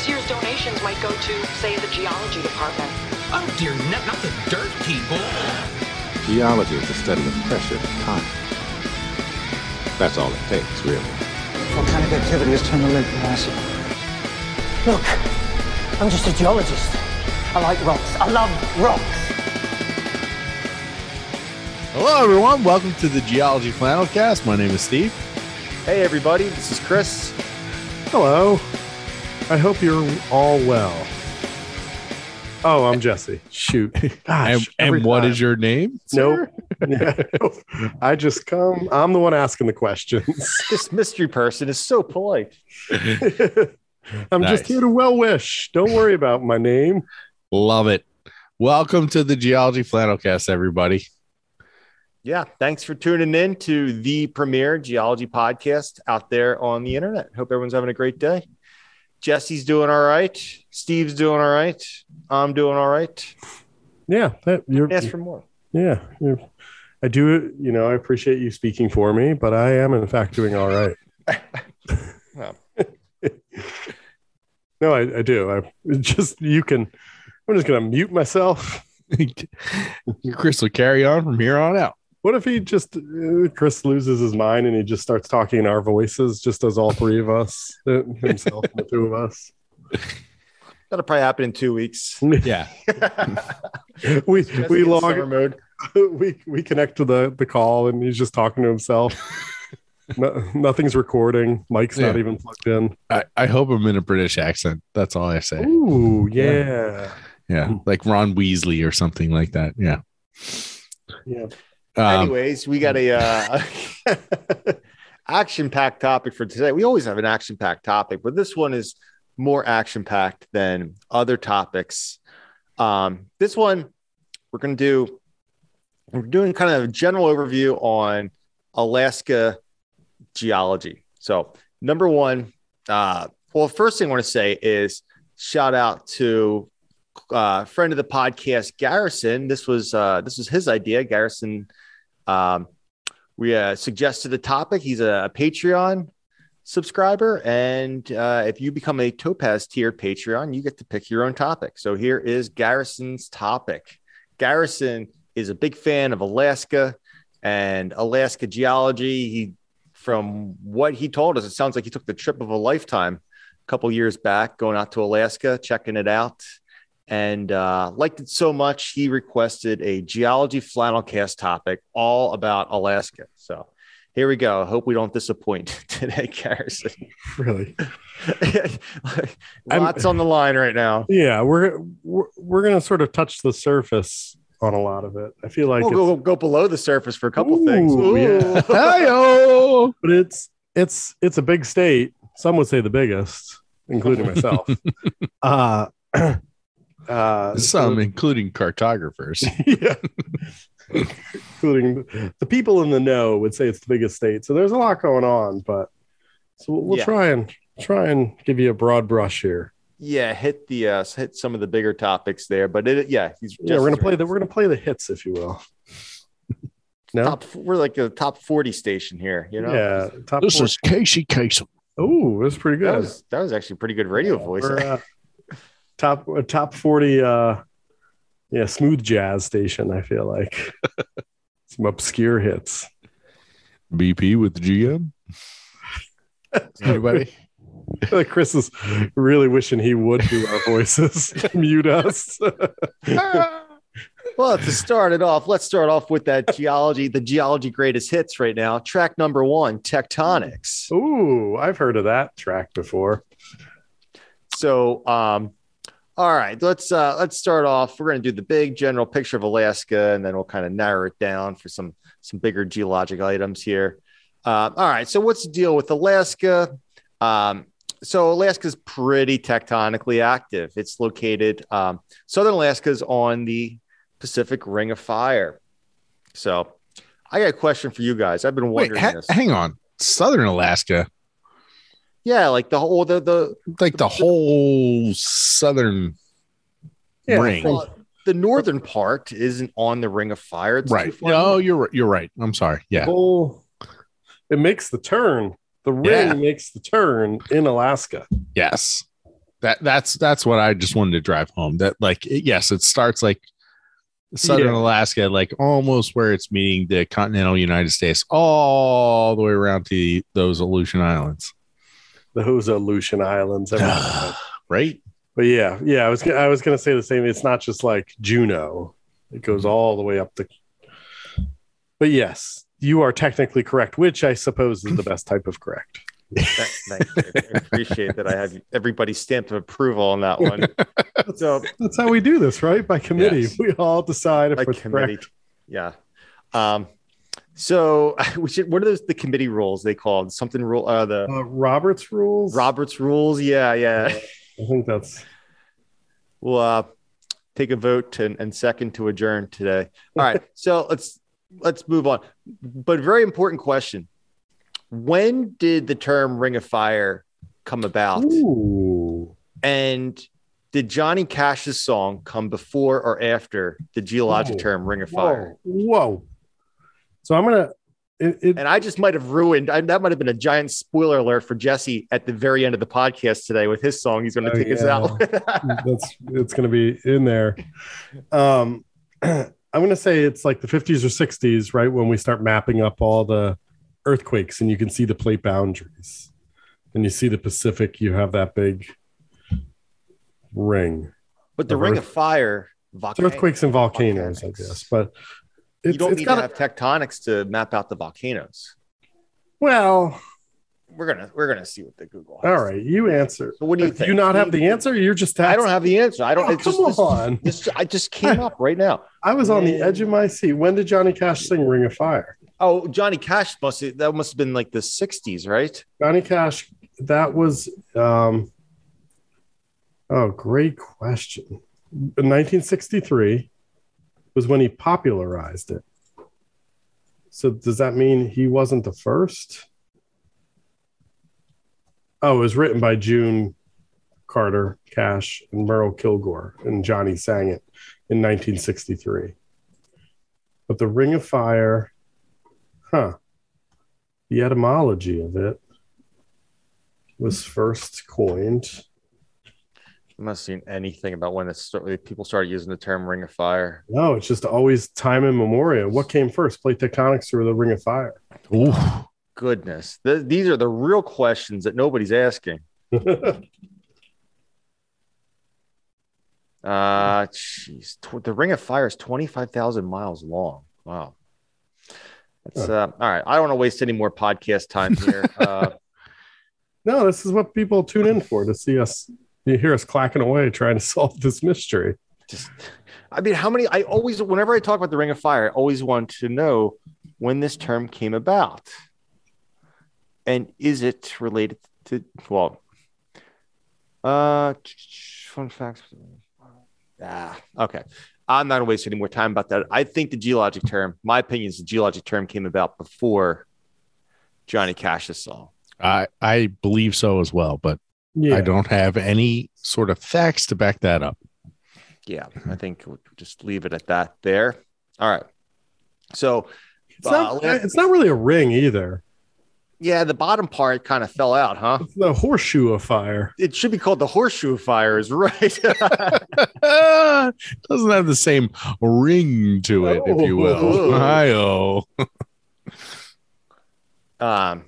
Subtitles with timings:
[0.00, 2.90] This year's donations might go to, say, the geology department.
[3.36, 5.18] Oh dear, not, not the dirt people.
[6.24, 8.24] Geology is the study of pressure and time.
[9.98, 11.04] That's all it takes, really.
[11.74, 13.52] Volcanic activity has turned the lake massive.
[14.86, 15.04] Look,
[16.00, 16.96] I'm just a geologist.
[17.54, 18.16] I like rocks.
[18.16, 19.02] I love rocks.
[21.92, 22.64] Hello, everyone.
[22.64, 24.46] Welcome to the Geology Flannel Cast.
[24.46, 25.12] My name is Steve.
[25.84, 27.34] Hey, everybody, this is Chris.
[28.06, 28.58] Hello.
[29.50, 30.94] I hope you're all well.
[32.64, 33.40] Oh, I'm Jesse.
[33.50, 33.92] Shoot.
[33.94, 35.30] Gosh, and every and what time.
[35.32, 35.98] is your name?
[36.12, 36.50] Nope.
[36.86, 37.20] Yeah.
[38.02, 38.88] I just come.
[38.92, 40.24] I'm the one asking the questions.
[40.70, 42.54] This mystery person is so polite.
[44.30, 44.50] I'm Nice.
[44.50, 45.70] just here to well wish.
[45.72, 47.02] Don't worry about my name.
[47.50, 48.04] Love it.
[48.58, 51.06] Welcome to the Geology Flannel Cast, everybody.
[52.22, 57.30] Yeah, thanks for tuning in to the premier geology podcast out there on the internet.
[57.34, 58.46] Hope everyone's having a great day.
[59.20, 60.36] Jesse's doing all right.
[60.70, 61.82] Steve's doing all right.
[62.28, 63.34] I'm doing all right.
[64.08, 64.92] Yeah, that, you're.
[64.92, 65.44] Ask for more.
[65.72, 66.40] Yeah, you're,
[67.02, 67.54] I do.
[67.60, 70.68] You know, I appreciate you speaking for me, but I am in fact doing all
[70.68, 70.96] right.
[72.34, 72.56] Well.
[74.80, 75.50] no, I, I do.
[75.50, 76.90] I just you can.
[77.48, 78.86] I'm just gonna mute myself.
[80.34, 81.94] Chris will carry on from here on out.
[82.22, 85.66] What if he just uh, Chris loses his mind and he just starts talking in
[85.66, 89.50] our voices, just as all three of us, uh, himself and the two of us.
[90.90, 92.20] That'll probably happen in two weeks.
[92.42, 92.66] Yeah.
[94.26, 95.56] We we in log summer mode.
[95.94, 99.14] we we connect to the the call and he's just talking to himself.
[100.16, 101.64] no, nothing's recording.
[101.70, 102.96] Mike's not even plugged in.
[103.08, 104.82] I, I hope I'm in a British accent.
[104.94, 105.62] That's all I say.
[105.64, 107.12] Ooh, yeah,
[107.48, 107.74] Yeah.
[107.86, 109.74] Like Ron Weasley or something like that.
[109.78, 110.00] Yeah.
[111.26, 111.46] yeah.
[111.96, 113.62] Um, Anyways, we got a uh,
[115.28, 116.72] action-packed topic for today.
[116.72, 118.94] We always have an action-packed topic, but this one is
[119.36, 122.18] more action-packed than other topics.
[122.78, 123.90] Um, this one
[124.52, 125.20] we're going to do.
[126.12, 128.30] We're doing kind of a general overview on
[128.74, 129.58] Alaska
[130.34, 131.04] geology.
[131.20, 132.52] So, number one,
[132.88, 135.02] uh, well, first thing I want to say is
[135.36, 136.68] shout out to
[137.30, 139.48] uh, friend of the podcast, Garrison.
[139.48, 141.04] This was uh, this was his idea.
[141.04, 141.68] Garrison,
[142.30, 142.68] um,
[143.36, 144.82] we uh, suggested the topic.
[144.82, 146.08] He's a, Patreon
[146.64, 151.24] subscriber, and uh, if you become a Topaz tiered Patreon, you get to pick your
[151.24, 151.78] own topic.
[151.78, 153.98] So here is Garrison's topic.
[154.38, 156.94] Garrison is a big fan of Alaska
[157.42, 159.28] and Alaska geology.
[159.30, 159.52] He,
[159.92, 163.14] from what he told us, it sounds like he took the trip of a lifetime
[163.16, 166.44] a couple years back, going out to Alaska, checking it out
[167.10, 172.68] and uh, liked it so much he requested a geology flannel cast topic all about
[172.70, 173.24] Alaska.
[173.36, 173.66] So
[174.14, 174.62] here we go.
[174.62, 176.92] I hope we don't disappoint today, Garrison.
[177.36, 177.76] Really.
[179.66, 181.06] Lots on the line right now.
[181.08, 185.32] Yeah, we're we're, we're gonna sort of touch the surface on a lot of it.
[185.42, 187.92] I feel like We'll go, go below the surface for a couple Ooh, things.
[188.18, 188.60] yeah.
[188.66, 189.94] Hi-yo!
[190.02, 192.14] but it's it's it's a big state.
[192.36, 194.68] Some would say the biggest, including myself.
[195.42, 195.86] uh,
[197.08, 199.44] uh, Some, including cartographers.
[199.66, 199.94] yeah,
[200.90, 202.04] including
[202.38, 204.44] the people in the know would say it's the biggest state.
[204.44, 205.88] So there's a lot going on, but
[206.56, 207.04] so we'll, we'll Yeah.
[207.04, 209.72] try and try and give you a broad brush here.
[209.98, 213.56] Yeah, hit the uh, hit some of the bigger topics there, but it yeah, he's
[213.60, 215.62] Yeah, we're gonna just play the we're gonna play the hits, if you will.
[217.12, 217.44] No, top.
[217.56, 219.48] We're like a top forty station here.
[219.50, 220.42] You know, yeah, top.
[220.42, 220.66] This four.
[220.66, 221.66] is Casey Kasem.
[221.98, 222.86] Oh, that's pretty good.
[222.86, 224.62] that was that was actually pretty good radio voice.
[224.62, 224.98] Uh,
[226.00, 227.56] top top 40 uh
[228.50, 230.72] yeah smooth jazz station i feel like
[231.66, 232.88] some obscure hits
[233.92, 235.10] BP with GM.
[236.82, 237.34] Anybody?
[238.10, 238.70] Like chris is
[239.16, 242.38] really wishing he would do our voices mute us
[244.38, 248.38] Well, to start it off, let's start off with that geology, the geology greatest hits
[248.38, 248.78] right now.
[248.78, 250.90] Track number one, tectonics.
[250.92, 253.24] Ooh, i've heard of that track before
[254.56, 255.52] So, um,
[256.20, 257.98] all right, let's uh, let's start off.
[257.98, 260.72] We're going to do the big general picture of Alaska, and then we'll kind of
[260.72, 263.96] narrow it down for some some bigger geologic items here.
[264.44, 266.76] Uh, all right, so what's the deal with Alaska?
[267.22, 267.68] Um,
[268.02, 270.72] so Alaska's pretty tectonically active.
[270.76, 273.78] It's located um, southern Alaska's on the
[274.18, 275.58] Pacific Ring of Fire.
[276.34, 276.74] So,
[277.32, 278.44] I got a question for you guys.
[278.44, 279.26] I've been Wait, wondering ha- this.
[279.30, 279.78] hang on.
[279.98, 281.06] Southern Alaska,
[282.24, 286.16] Yeah, like the whole the the like the whole southern
[287.26, 287.64] Yeah, ring.
[287.64, 287.88] well,
[288.26, 290.78] the northern part isn't on the Ring of Fire.
[290.78, 291.14] It's right.
[291.14, 291.64] far No, north.
[291.64, 291.88] you're.
[291.92, 292.30] You're right.
[292.38, 292.82] I'm sorry.
[292.90, 293.06] Yeah.
[293.06, 293.64] whole
[294.50, 296.32] it makes the turn the ring Yeah.
[296.34, 299.04] makes the turn in alaska Yes.
[299.62, 301.78] That that's that's what I just wanted to drive home.
[301.78, 303.40] That like it- yes, it starts like
[304.36, 304.78] southern Yeah.
[304.80, 310.22] Alaska, like almost where it's meeting the continental United States, all the way around to
[310.34, 311.52] those Aleutian Islands.
[312.34, 313.72] Those Aleutian Islands.
[314.68, 315.00] right?
[315.36, 317.24] but yeah, yeah, I was gonna- I was gonna say the same.
[317.24, 318.94] It's not just like Juneau;
[319.32, 320.46] it goes all the way up the.
[321.98, 326.00] But yes, you are technically correct, which I suppose is the best type of correct.
[326.34, 326.46] Th-
[326.88, 327.22] Thank you.
[327.54, 328.26] I appreciate that.
[328.26, 330.66] I have everybody's stamp of approval on that one.
[331.36, 332.84] So That's how we do this, right?
[332.86, 333.56] By committee, Yes.
[333.58, 335.16] we all decide if it's committee.
[335.16, 335.30] correct.
[335.68, 335.92] Yeah.
[336.54, 336.88] Um,
[337.60, 340.32] so we should, what are those the committee rules they called?
[340.32, 342.56] Something rule uh the Uh, Robert's rules.
[342.56, 343.40] Robert's rules.
[343.40, 344.06] Yeah, yeah.
[344.58, 345.22] I think that's
[346.40, 346.84] We'll uh
[347.54, 349.90] take a vote and, and second to adjourn today.
[350.16, 350.42] All right.
[350.54, 351.20] so let's
[351.58, 352.20] let's move on.
[352.62, 354.08] But very important question.
[354.90, 357.24] When did the term ring of fire
[357.64, 358.24] come about?
[358.24, 359.36] Ooh.
[359.62, 360.18] And
[360.72, 364.62] did Johnny Cash's song come before or after the geologic Whoa.
[364.62, 365.56] term ring of fire?
[365.64, 366.24] Whoa.
[367.22, 367.70] So I'm gonna.
[368.18, 369.70] It, it, And I just might have ruined.
[369.70, 372.74] I, that might have been a giant spoiler alert for Jesse at the very end
[372.74, 374.24] of the podcast today with his song.
[374.24, 375.18] He's going to Oh, take us out.
[375.86, 377.56] that's it's going to be in there.
[378.30, 378.84] Um,
[379.22, 382.82] I'm going to say it's like the 50s or 60s, right when we start mapping
[382.82, 383.56] up all the
[384.04, 386.30] earthquakes, and you can see the plate boundaries,
[386.94, 388.02] and you see the Pacific.
[388.02, 388.84] You have that big
[390.54, 391.12] ring.
[391.56, 392.68] but the ring earth- of fire,
[393.18, 394.58] earthquakes and volcanoes, I volcanics.
[394.58, 395.12] guess, but
[395.84, 398.76] You don't need to have tectonics to map out the volcanoes.
[399.58, 400.20] well.
[400.92, 402.40] We're gonna we're gonna see what the Google.
[402.42, 402.50] Has.
[402.50, 403.54] All right, you answer.
[403.60, 404.08] So what do you Do think?
[404.08, 404.92] you not have the answer?
[404.92, 405.38] You're just.
[405.38, 406.24] I don't have the answer.
[406.24, 406.48] I don't.
[406.50, 407.38] Oh, it's just, come this- on.
[407.44, 409.04] This, I just came up right now.
[409.22, 410.54] I was on the edge of my seat.
[410.54, 412.36] When did Johnny Cash sing "Ring of Fire"?
[412.58, 415.84] Oh, Johnny Cash must have, that must have been like the '60s, right?
[416.02, 416.68] Johnny Cash.
[416.98, 417.68] That was.
[417.94, 418.50] um
[420.10, 421.44] Oh, great question.
[421.92, 423.48] In 1963
[424.34, 425.84] was when he popularized it.
[427.30, 429.66] So does that mean he wasn't the first?
[432.22, 433.54] Oh, it was written by June
[434.26, 437.64] Carter Cash and Merle Kilgore, and Johnny sang it
[438.08, 439.34] in 1963.
[440.68, 441.92] But the Ring of Fire,
[442.92, 443.14] huh?
[444.28, 445.60] The etymology of it
[447.18, 448.84] was first coined.
[450.20, 451.74] I must have seen anything about when it's
[452.04, 455.88] people started using the term "ring of fire." No, it's just always time immemorial.
[455.88, 458.20] What came first, plate tectonics or the Ring of Fire?
[458.54, 458.72] Ooh.
[459.34, 462.60] Goodness, Th- these are the real questions that nobody's asking.
[466.62, 470.64] Uh, jeez, the Ring of Fire is twenty five thousand miles long.
[470.84, 471.14] Wow.
[472.44, 473.22] That's uh, all right.
[473.26, 475.24] I don't want to waste any more podcast time here.
[475.38, 475.70] Uh,
[476.84, 479.10] no, this is what people tune in for to see us.
[479.44, 481.96] You hear us clacking away trying to solve this mystery.
[482.28, 482.50] just,
[483.10, 483.66] I mean, how many?
[483.66, 486.74] I always, whenever I talk about the Ring of Fire, I always want to know
[487.18, 488.68] when this term came about,
[490.26, 492.04] and is it related to?
[492.28, 492.62] Well,
[494.04, 494.54] uh,
[495.28, 495.82] fun facts.
[497.02, 497.82] Ah, okay.
[498.28, 499.66] I'm not gonna waste any more time about that.
[499.70, 503.46] I think the geologic term, my opinion is the geologic term came about before
[504.46, 505.48] Johnny Cash's song.
[505.80, 507.80] I I believe so as well, but
[508.14, 511.18] Yeah, I don't have any sort of facts to back that up.
[512.06, 514.56] Yeah, I think we'll just leave it at that there.
[514.98, 515.22] All right.
[516.14, 516.48] So,
[516.88, 517.44] it's not.
[517.44, 519.02] uh, it's not really a ring either.
[519.78, 521.78] yeah, the bottom part kind of fell out, huh?
[521.82, 523.32] It's the horseshoe of fire.
[523.38, 525.32] It should be called the horseshoe fires, right?
[525.62, 525.70] Doesn't
[527.90, 528.50] have the same
[528.80, 530.56] ring to it, if you will.
[530.56, 530.92] Oh.
[530.98, 531.84] Hi-oh.
[534.20, 534.64] um,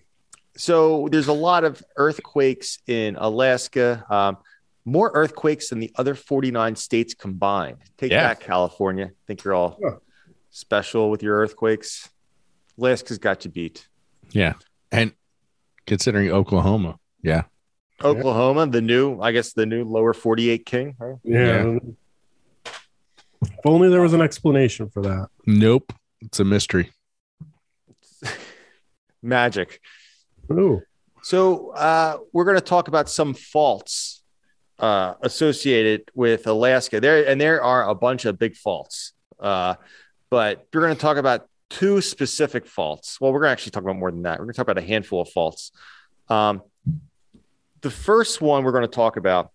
[0.56, 4.04] so there's a lot of earthquakes in Alaska.
[4.10, 4.36] Um,
[4.84, 7.78] more earthquakes than the other 49 states combined.
[7.98, 8.24] Take Yeah.
[8.28, 9.06] that, California.
[9.06, 9.96] I think you're all Huh.
[10.50, 12.08] special with your earthquakes.
[12.78, 13.86] Alaska's got you beat.
[14.32, 14.54] Yeah.
[14.90, 15.12] And
[15.86, 16.98] considering Oklahoma.
[17.22, 17.44] Yeah.
[18.02, 20.96] Oklahoma, the new, I guess, the new lower 48 king.
[20.98, 21.16] Right?
[21.22, 21.78] Yeah.
[23.42, 25.28] If only there was an explanation for that.
[25.46, 25.92] Nope.
[26.20, 26.90] It's a mystery.
[29.22, 29.80] Magic.
[30.50, 30.82] Ooh.
[31.22, 34.22] So uh, we're going to talk about some faults
[34.78, 37.00] uh, associated with Alaska.
[37.00, 39.76] There and there are a bunch of big faults, uh,
[40.30, 43.20] but we're going to talk about two specific faults.
[43.20, 44.38] Well, we're going to actually talk about more than that.
[44.38, 45.70] We're going to talk about a handful of faults.
[46.28, 46.62] Um,
[47.80, 49.50] the first one we're going to talk about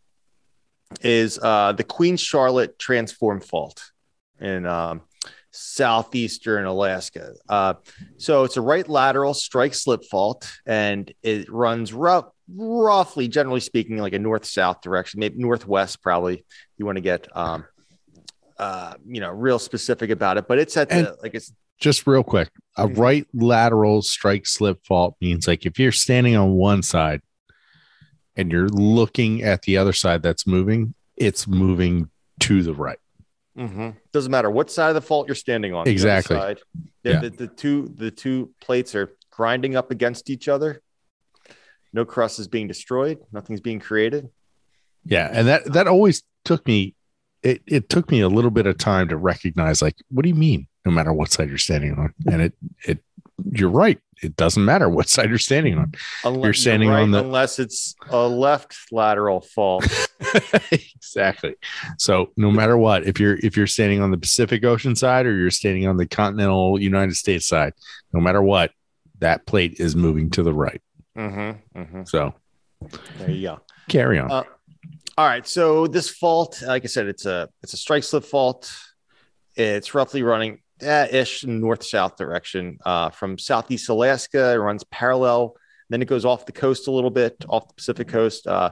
[1.01, 3.91] is uh, the Queen Charlotte Transform Fault
[4.39, 5.01] in um,
[5.51, 7.34] southeastern Alaska.
[7.50, 7.74] Uh,
[8.18, 13.98] so it's a right lateral strike slip fault, and it runs rough, roughly, generally speaking,
[13.98, 16.01] like a north south direction, maybe northwest.
[16.01, 16.46] Probably
[16.77, 17.66] you want to get, um,
[18.58, 20.48] uh, you know, real specific about it.
[20.48, 22.98] But it's at the like it's Just real quick, a Mhm.
[22.98, 27.22] right lateral strike slip fault means like if you're standing on one side
[28.36, 32.98] and you're looking at the other side that's moving, it's moving to the right.
[33.58, 33.90] Mm-hmm.
[34.12, 35.86] doesn't matter what side of the fault you're standing on.
[35.86, 36.36] the Exactly.
[36.36, 36.60] side.
[37.04, 37.20] The, Yeah.
[37.22, 40.82] the, the two the two plates are grinding up against each other.
[41.94, 43.20] No crust is being destroyed.
[43.32, 44.30] Nothing's being created.
[45.06, 46.94] Yeah, and that that always took me.
[47.44, 50.36] It it took me a little bit of time to recognize, like, what do you
[50.36, 50.68] mean?
[50.86, 52.54] No matter what side you're standing on, and it
[52.86, 53.00] it
[53.51, 54.00] you're right.
[54.24, 55.94] It doesn't matter what side you're standing on.
[56.24, 59.86] Unless You're standing on the- unless it's a left lateral fault.
[60.72, 61.56] exactly.
[61.98, 65.36] So no matter what, if you're if you're standing on the Pacific Ocean side or
[65.36, 67.74] you're standing on the continental United States side,
[68.13, 68.72] no matter what,
[69.20, 70.82] that plate is moving to the right.
[71.17, 72.03] mm-hmm, mm-hmm.
[72.06, 72.34] So
[73.20, 73.60] There you go.
[73.88, 74.32] carry on.
[74.32, 74.44] Uh,
[75.17, 75.48] All right.
[75.48, 78.72] So this fault, like I said, it's a it's a strike slip fault.
[79.56, 84.53] It's roughly running eh, ish north south direction uh, from southeast Alaska.
[84.53, 85.55] It runs parallel.
[85.89, 88.72] Then it goes off the coast a little bit, off the Pacific coast uh,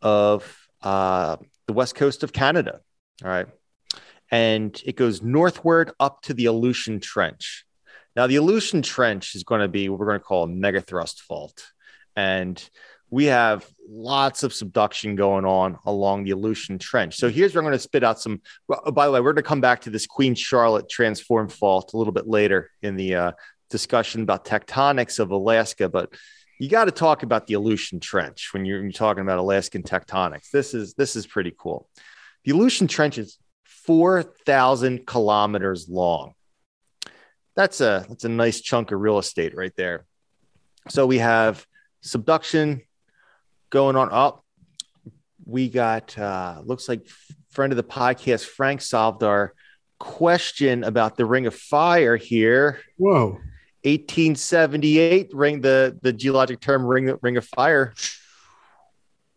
[0.00, 2.80] of uh, the west coast of Canada.
[3.22, 3.46] All right.
[4.30, 7.64] And it goes northward up to the Aleutian Trench.
[8.16, 11.20] Now, the Aleutian Trench is going to be what we're going to call a megathrust
[11.20, 11.64] fault.
[12.16, 12.62] And
[13.10, 17.16] we have lots of subduction going on along the Aleutian Trench.
[17.16, 18.40] So here's where I'm going to spit out some.
[18.68, 21.96] By the way, we're going to come back to this Queen Charlotte transform fault a
[21.96, 23.32] little bit later in the uh,
[23.68, 26.12] discussion about tectonics of Alaska, but
[26.58, 29.82] you got to talk about the Aleutian Trench when you're, when you're talking about Alaskan
[29.82, 30.50] tectonics.
[30.50, 31.88] This is this is pretty cool.
[32.44, 36.34] The Aleutian Trench is four thousand kilometers long.
[37.56, 40.04] That's a that's a nice chunk of real estate right there.
[40.88, 41.66] So we have
[42.02, 42.82] subduction
[43.70, 44.44] going on up.
[45.46, 47.06] We got uh looks like
[47.50, 49.54] friend of the podcast Frank solved our
[49.98, 52.80] question about the Ring of Fire here.
[52.96, 53.38] Whoa.
[53.82, 57.94] 1878 ring the the geologic term ring ring of fire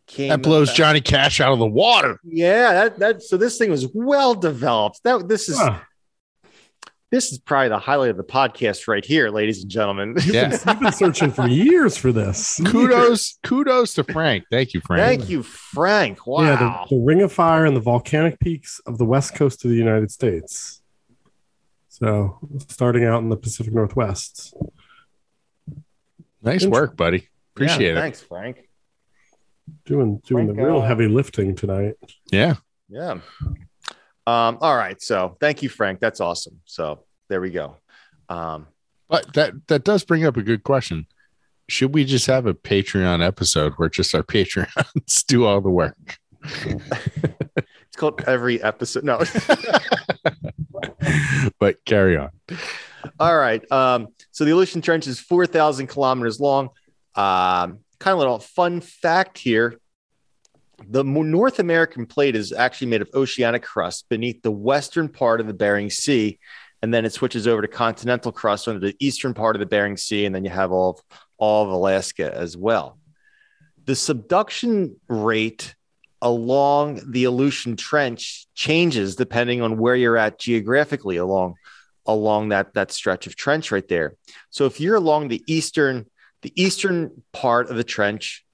[0.07, 2.19] came that blows about- Johnny Cash out of the water.
[2.25, 5.79] yeah that that so this thing was well developed that this is Huh.
[7.13, 10.49] This is probably the highlight of the podcast right here ladies and gentlemen Yeah.
[10.67, 12.59] You've been searching for years for this.
[12.65, 14.45] kudos, kudos to Frank.
[14.49, 15.01] Thank you, Frank.
[15.19, 16.55] thank you frank wow Yeah,
[16.89, 19.77] the, the Ring of Fire and the volcanic peaks of the west coast of the
[19.77, 20.81] United States.
[21.89, 22.39] So,
[22.69, 24.55] starting out in the Pacific Northwest.
[26.41, 27.29] Nice work, buddy.
[27.55, 28.01] Appreciate Yeah, it.
[28.01, 28.67] thanks frank
[29.85, 31.93] Doing doing Frank, the real uh, heavy lifting tonight.
[32.31, 32.55] Yeah.
[32.89, 33.19] yeah
[34.25, 37.77] um all right so thank you frank that's awesome so there we go
[38.29, 38.67] um
[39.09, 41.07] But that that does bring up a good question.
[41.69, 46.17] Should we just have a Patreon episode where just our Patreons do all the work?
[46.43, 49.19] it's called every episode no
[51.59, 52.29] but carry on.
[53.19, 53.69] All right.
[53.71, 56.69] Um, so the Aleutian Trench is 4,000 kilometers long.
[57.15, 59.79] Um, kind of a little fun fact here.
[60.87, 65.47] The North American plate is actually made of oceanic crust beneath the western part of
[65.47, 66.39] the Bering Sea.
[66.81, 69.97] And then it switches over to continental crust under the eastern part of the Bering
[69.97, 70.25] Sea.
[70.25, 72.97] And then you have all of, all of Alaska as well.
[73.85, 75.75] The subduction rate
[76.21, 81.55] along the Aleutian Trench changes depending on where you're at geographically along
[82.05, 84.15] along that that stretch of trench right there.
[84.49, 86.05] So if you're along the eastern
[86.41, 88.45] the eastern part of the trench,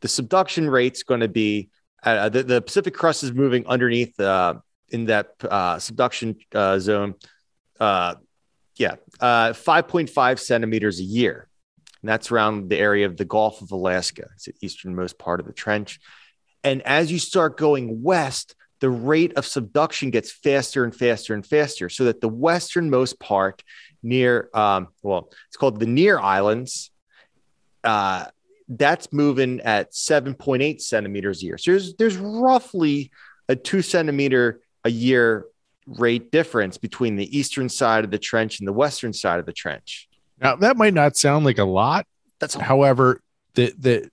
[0.00, 1.70] the subduction rate's going to be
[2.04, 4.54] uh, the, the Pacific crust is moving underneath uh,
[4.90, 7.14] in that uh, subduction uh, zone.
[7.80, 8.14] Uh,
[8.76, 11.48] yeah, uh, 5.5 centimeters a year.
[12.02, 14.28] And that's around the area of the Gulf of Alaska.
[14.34, 16.00] It's the easternmost part of the trench.
[16.62, 21.46] And as you start going west, the rate of subduction gets faster and faster and
[21.46, 23.62] faster so that the westernmost part
[24.02, 26.90] near um, well it's called the near islands
[27.82, 28.26] uh,
[28.68, 33.10] that's moving at 7.8 centimeters a year so there's there's roughly
[33.48, 35.46] a two centimeter a year
[35.86, 39.52] rate difference between the eastern side of the trench and the western side of the
[39.52, 40.08] trench
[40.40, 42.06] Now that might not sound like a lot.
[42.40, 43.20] that's However,
[43.54, 44.10] the the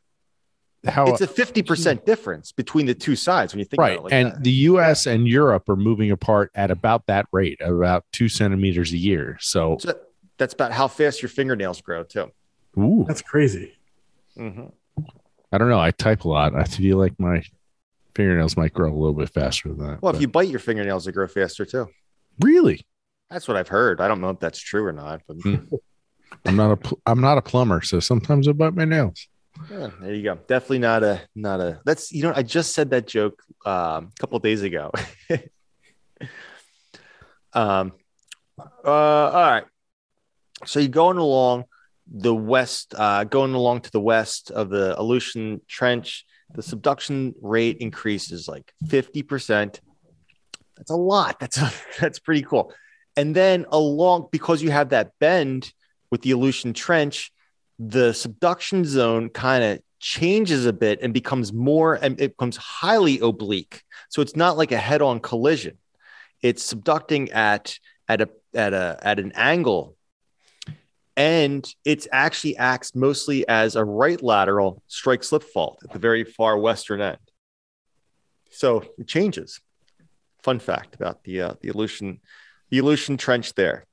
[0.88, 4.03] how it's a 50% difference between the two sides when you think right about it
[4.03, 4.43] like and that.
[4.43, 5.05] the U.S.
[5.05, 9.38] and Europe are moving apart at about that rate, about two centimeters a year.
[9.39, 9.93] So, So
[10.38, 12.31] that's about how fast your fingernails grow too
[12.77, 13.74] ooh, That's crazy.
[14.38, 14.71] Mhm.
[15.51, 15.79] I don't know.
[15.79, 16.55] I type a lot.
[16.55, 17.43] I feel like my
[18.15, 20.01] fingernails might grow a little bit faster than that.
[20.01, 21.88] well but- if you bite your fingernails they grow faster too
[22.39, 22.85] really,
[23.29, 24.01] That's what I've heard.
[24.01, 25.55] I don't know if that's true or not, but Hmm.
[26.45, 29.27] I'm not a pl- I'm not a plumber, so sometimes I bite my nails.
[29.69, 30.35] yeah, there you go.
[30.47, 31.81] Definitely not a not a.
[31.85, 34.91] That's you know I just said that joke um, a couple of days ago.
[37.53, 37.93] um,
[38.85, 39.63] uh, all right.
[40.65, 41.65] So you're going along
[42.13, 46.25] the west, uh, going along to the west of the Aleutian Trench.
[46.53, 49.80] The subduction rate increases like fifty percent.
[50.75, 51.39] That's a lot.
[51.39, 52.74] That's a, that's pretty cool.
[53.15, 55.72] And then along because you have that bend
[56.10, 57.32] with the Aleutian Trench,
[57.80, 63.20] the subduction zone kind of changes a bit and becomes more and it becomes highly
[63.20, 63.84] oblique.
[64.10, 65.77] So it's not like a head-on collision.
[66.41, 67.77] It's subducting at
[68.08, 69.96] at a at a at an angle.
[71.22, 76.24] And it actually acts mostly as a right lateral strike slip fault at the very
[76.24, 77.20] far western end.
[78.50, 79.60] So it changes.
[80.42, 82.22] Fun fact about the uh, the Aleutian
[82.72, 83.86] the Aleutian Trench there.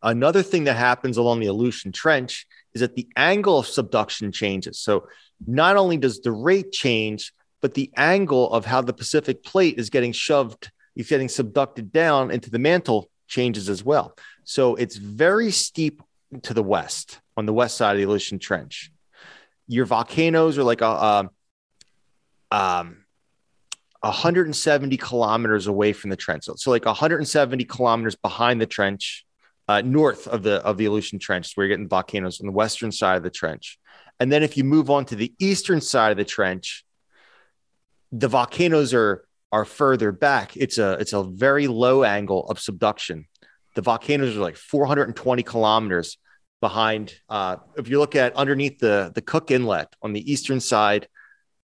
[0.00, 4.78] Another thing that happens along the Aleutian Trench is that the angle of subduction changes.
[4.78, 5.08] So
[5.44, 9.90] not only does the rate change, but the angle of how the Pacific plate is
[9.90, 14.14] getting shoved, is getting subducted down into the mantle changes as well.
[14.44, 16.02] So it's very steep
[16.42, 18.90] to the west on the west side of the Aleutian Trench.
[19.68, 21.30] Your volcanoes are like a, um,
[22.50, 23.04] um,
[24.00, 26.44] 170 kilometers away from the trench.
[26.44, 29.24] So, so like 170 kilometers behind the trench,
[29.68, 32.90] uh, north of the of the Aleutian Trench, where you're getting volcanoes on the western
[32.90, 33.78] side of the trench.
[34.18, 36.84] And then if you move on to the eastern side of the trench,
[38.10, 40.56] the volcanoes are are further back.
[40.56, 43.26] It's a it's a very low angle of subduction.
[43.74, 46.18] The volcanoes are like 420 kilometers
[46.60, 47.14] behind.
[47.28, 51.08] Uh, if you look at underneath the the Cook Inlet on the eastern side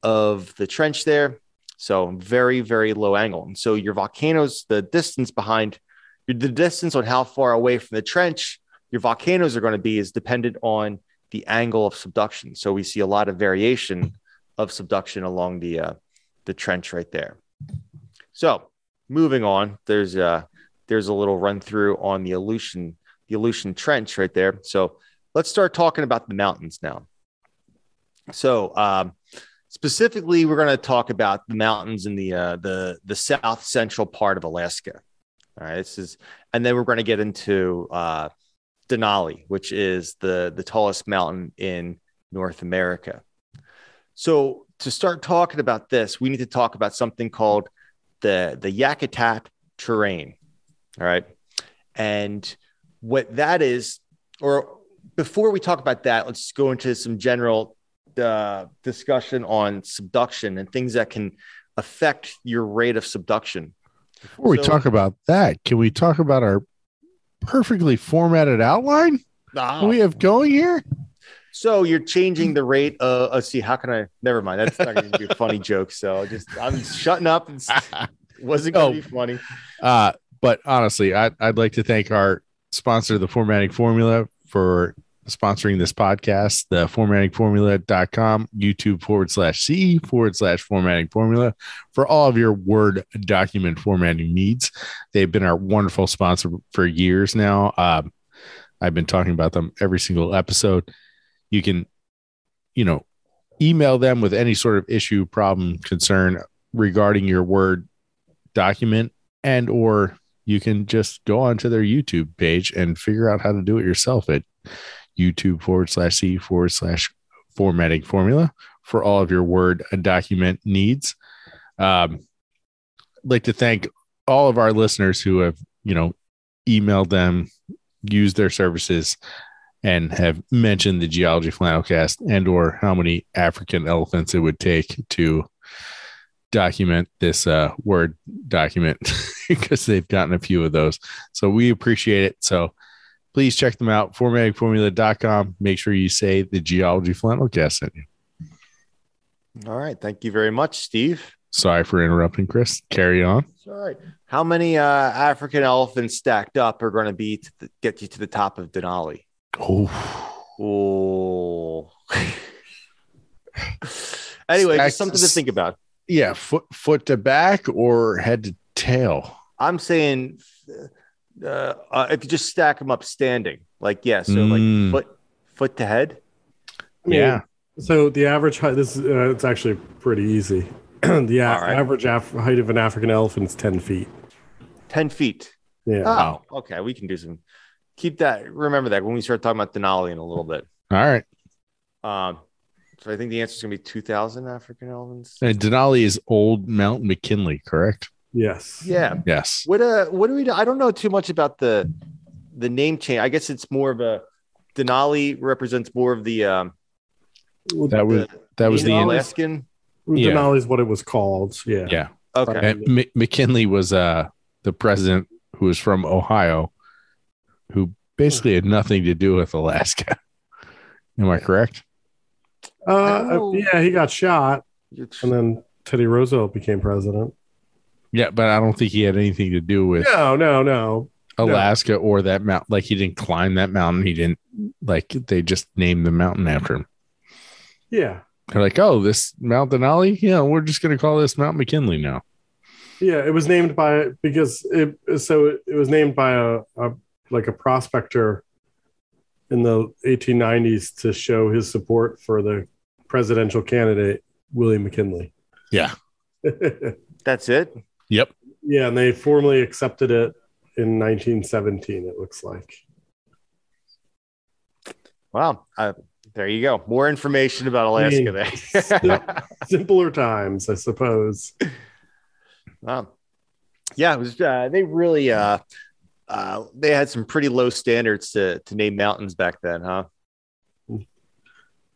[0.03, 1.39] of the trench there,
[1.77, 3.45] so very very low angle.
[3.45, 5.79] And so your volcanoes, the distance behind
[6.29, 8.61] the distance on how far away from the trench
[8.93, 11.01] your volcanoes are going to be is dependent on
[11.33, 12.55] the angle of subduction.
[12.55, 14.13] So we see a lot of variation
[14.59, 15.95] of subduction along the uh,
[16.45, 17.39] the trench right there.
[18.33, 18.71] So
[19.09, 20.49] moving on, there's a
[20.89, 22.97] there's a little run through on the Aleutian
[23.29, 24.59] the Aleutian Trench right there.
[24.63, 24.99] So
[25.35, 27.07] let's start talking about the mountains now.
[28.31, 29.13] So um,
[29.69, 34.07] specifically, we're going to talk about the mountains in the uh, the the south central
[34.07, 35.01] part of Alaska.
[35.61, 36.17] All right, this is,
[36.53, 38.31] and then we're going to get into uh,
[38.89, 43.23] Denali, which is the the tallest mountain in North America.
[44.15, 47.69] So to start talking about this, we need to talk about something called
[48.21, 49.47] the the Yakutat
[49.79, 50.35] terrane.
[51.01, 51.25] All right,
[51.95, 52.57] and
[53.01, 54.01] what that is,
[54.41, 54.79] or
[55.17, 57.77] before we talk about that, let's go into some general
[58.19, 61.37] uh, discussion on subduction and things that can
[61.77, 63.75] affect your rate of subduction.
[64.21, 66.63] Before we talk about that, can we talk about our
[67.41, 69.21] perfectly formatted outline
[69.57, 70.83] Ah, we have going here?
[71.53, 72.97] So you're changing the rate.
[73.01, 73.61] Uh, let's see.
[73.61, 74.07] How can I?
[74.23, 74.61] Never mind.
[74.61, 75.91] That's not going to be a funny joke.
[75.93, 77.51] So just I'm shutting up.
[77.51, 77.69] It's,
[78.41, 79.01] wasn't going Oh.
[79.01, 79.39] to be funny.
[79.83, 84.95] Uh, but honestly, I, I'd like to thank our sponsor, the Formatting Formula, for
[85.29, 91.55] sponsoring this podcast, the formattingformula.com, YouTube forward slash C forward slash formatting formula
[91.93, 94.73] for all of your Word document formatting needs.
[95.13, 97.73] They've been our wonderful sponsor for years now.
[97.77, 98.13] Um,
[98.81, 100.91] I've been talking about them every single episode.
[101.53, 101.87] You can,
[102.75, 103.07] you know,
[103.61, 107.87] email them with any sort of issue, problem, concern regarding your Word
[108.55, 109.13] document
[109.45, 113.63] and or you can just go onto their YouTube page and figure out how to
[113.63, 114.43] do it yourself at
[115.19, 117.13] YouTube forward slash C forward slash
[117.55, 121.15] formatting formula for all of your Word document needs.
[121.79, 122.27] Um,
[123.25, 123.89] I'd like to thank
[124.27, 126.15] all of our listeners who have, you know,
[126.67, 127.49] emailed them,
[128.03, 129.17] used their services,
[129.83, 134.97] and have mentioned the Geology Flannelcast and or how many African elephants it would take
[135.11, 135.45] to
[136.53, 138.17] document this uh, Word
[138.47, 138.99] document
[139.49, 140.99] because they've gotten a few of those.
[141.33, 142.37] So we appreciate it.
[142.41, 142.75] So
[143.35, 145.57] please check them out, formattingformula.com.
[145.59, 148.05] Make sure you say the Geology Flannelcast sent you.
[149.67, 150.01] All right.
[150.01, 151.35] Thank you very much, Steve.
[151.51, 152.81] Sorry for interrupting, Chris.
[152.89, 153.45] Carry on.
[153.57, 153.97] It's all right.
[154.27, 158.19] How many uh, African elephants stacked up are going to be to get you to
[158.19, 159.25] the top of Denali?
[159.61, 159.89] Oh,
[160.59, 161.91] Oh.
[164.49, 165.79] anyway, Stacked- just something to think about.
[166.07, 166.33] yeah.
[166.35, 169.37] Foot, foot to back or head to tail.
[169.59, 170.39] I'm saying
[171.45, 174.93] uh, uh, if you just stack them up standing, like yeah, so Mm.
[174.93, 175.19] like foot
[175.55, 176.19] foot to head.
[176.81, 177.41] I mean, Yeah.
[177.79, 180.69] So the average height, this is, uh, it's actually pretty easy.
[181.03, 181.77] the a- All right.
[181.79, 184.09] average af- height of an African elephant is 10 feet.
[184.91, 185.55] 10 feet.
[185.87, 186.03] Yeah.
[186.07, 186.81] Oh, okay.
[186.81, 187.39] We can do some.
[188.03, 188.53] Keep that.
[188.53, 190.67] Remember that when we start talking about Denali in a little bit.
[190.91, 191.23] All right.
[192.03, 192.39] Um,
[193.01, 195.39] so I think the answer is gonna be two thousand African elephants.
[195.41, 198.11] And Denali is old Mount McKinley, correct?
[198.33, 198.83] Yes.
[198.85, 199.21] Yeah.
[199.25, 199.63] Yes.
[199.67, 200.51] What uh what do we do?
[200.51, 201.93] I don't know too much about the
[202.57, 203.21] the name change.
[203.21, 204.23] I guess it's more of a
[204.75, 206.73] Denali represents more of the um
[207.91, 209.69] That was that was the Alaskan.
[210.09, 210.31] Yeah.
[210.31, 211.57] Denali is what it was called.
[211.67, 211.87] Yeah.
[211.89, 212.09] yeah.
[212.35, 212.71] Okay.
[212.71, 214.27] And M- McKinley was uh
[214.65, 216.72] the president who was from Ohio,
[217.73, 220.19] who basically had nothing to do with Alaska.
[221.19, 221.83] Am I correct?
[222.87, 227.35] Uh, I yeah, he got shot, It's- and then Teddy Roosevelt became president.
[228.13, 231.11] Yeah, but I don't think he had anything to do with No, no, no.
[231.39, 232.67] Alaska or that mountain.
[232.69, 234.05] Like he didn't climb that mountain.
[234.07, 234.39] He didn't
[234.83, 236.87] like they just named the mountain after him.
[237.91, 240.21] Yeah, They're like, oh, this Mount Denali?
[240.21, 242.23] Yeah, we're just gonna call this Mount McKinley now.
[243.01, 243.25] yeah.
[243.25, 246.93] It was named by because it so it, it was named by a, a
[247.33, 248.45] like a prospector
[249.51, 252.67] in the 1890s to show his support for the
[253.09, 255.33] presidential candidate William McKinley.
[255.71, 255.93] Yeah.
[257.25, 257.75] That's it.
[258.09, 258.31] Yep.
[258.63, 260.33] yeah, and they formally accepted it
[260.77, 262.09] in 1917.
[262.09, 262.75] It looks like.
[265.33, 265.67] Wow.
[265.79, 265.95] Uh,
[266.35, 266.83] there you go.
[266.87, 269.45] More information about Alaska there.
[269.67, 271.53] Simpler times, I suppose.
[272.81, 273.09] wow.
[273.97, 275.59] Yeah, it was uh, they really uh
[276.33, 280.05] uh they had some pretty low standards to to name mountains back then, huh?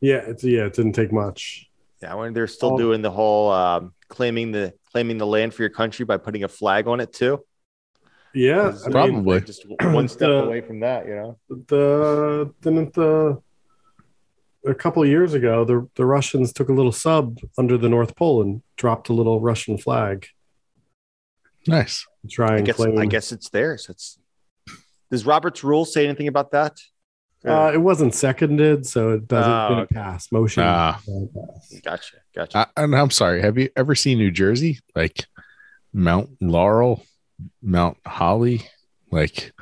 [0.01, 1.69] Yeah, it's yeah, it didn't take much.
[2.03, 2.79] Yeah, when they're still Oh.
[2.79, 6.49] doing the whole um, claiming the claiming the land for your country by putting a
[6.49, 7.43] flag on it too.
[8.35, 9.37] Yeah, I Probably.
[9.37, 11.39] mean, just one step The- away from that, you know.
[11.49, 13.41] the didn't the
[14.67, 18.15] a couple of years ago the the Russians took a little sub under the North
[18.17, 20.27] Pole and dropped a little Russian flag
[21.67, 22.05] Nice.
[22.23, 22.99] to try I and guess claim.
[22.99, 23.87] I guess it's theirs.
[23.89, 24.19] It's
[25.11, 26.79] does Robert's rule say anything about that?
[27.47, 29.95] uh, it wasn't seconded, so it doesn't Oh, okay.
[29.95, 30.33] pass.
[30.33, 30.65] Motion.
[30.67, 31.01] Ah.
[31.07, 31.81] doesn't pass.
[31.85, 32.59] Gotcha, gotcha.
[32.77, 33.41] I, and I'm sorry.
[33.43, 34.81] Have you ever seen New Jersey?
[34.97, 35.27] Like
[35.93, 37.05] Mount Laurel,
[37.63, 38.63] Mount Holly?
[39.13, 39.53] Like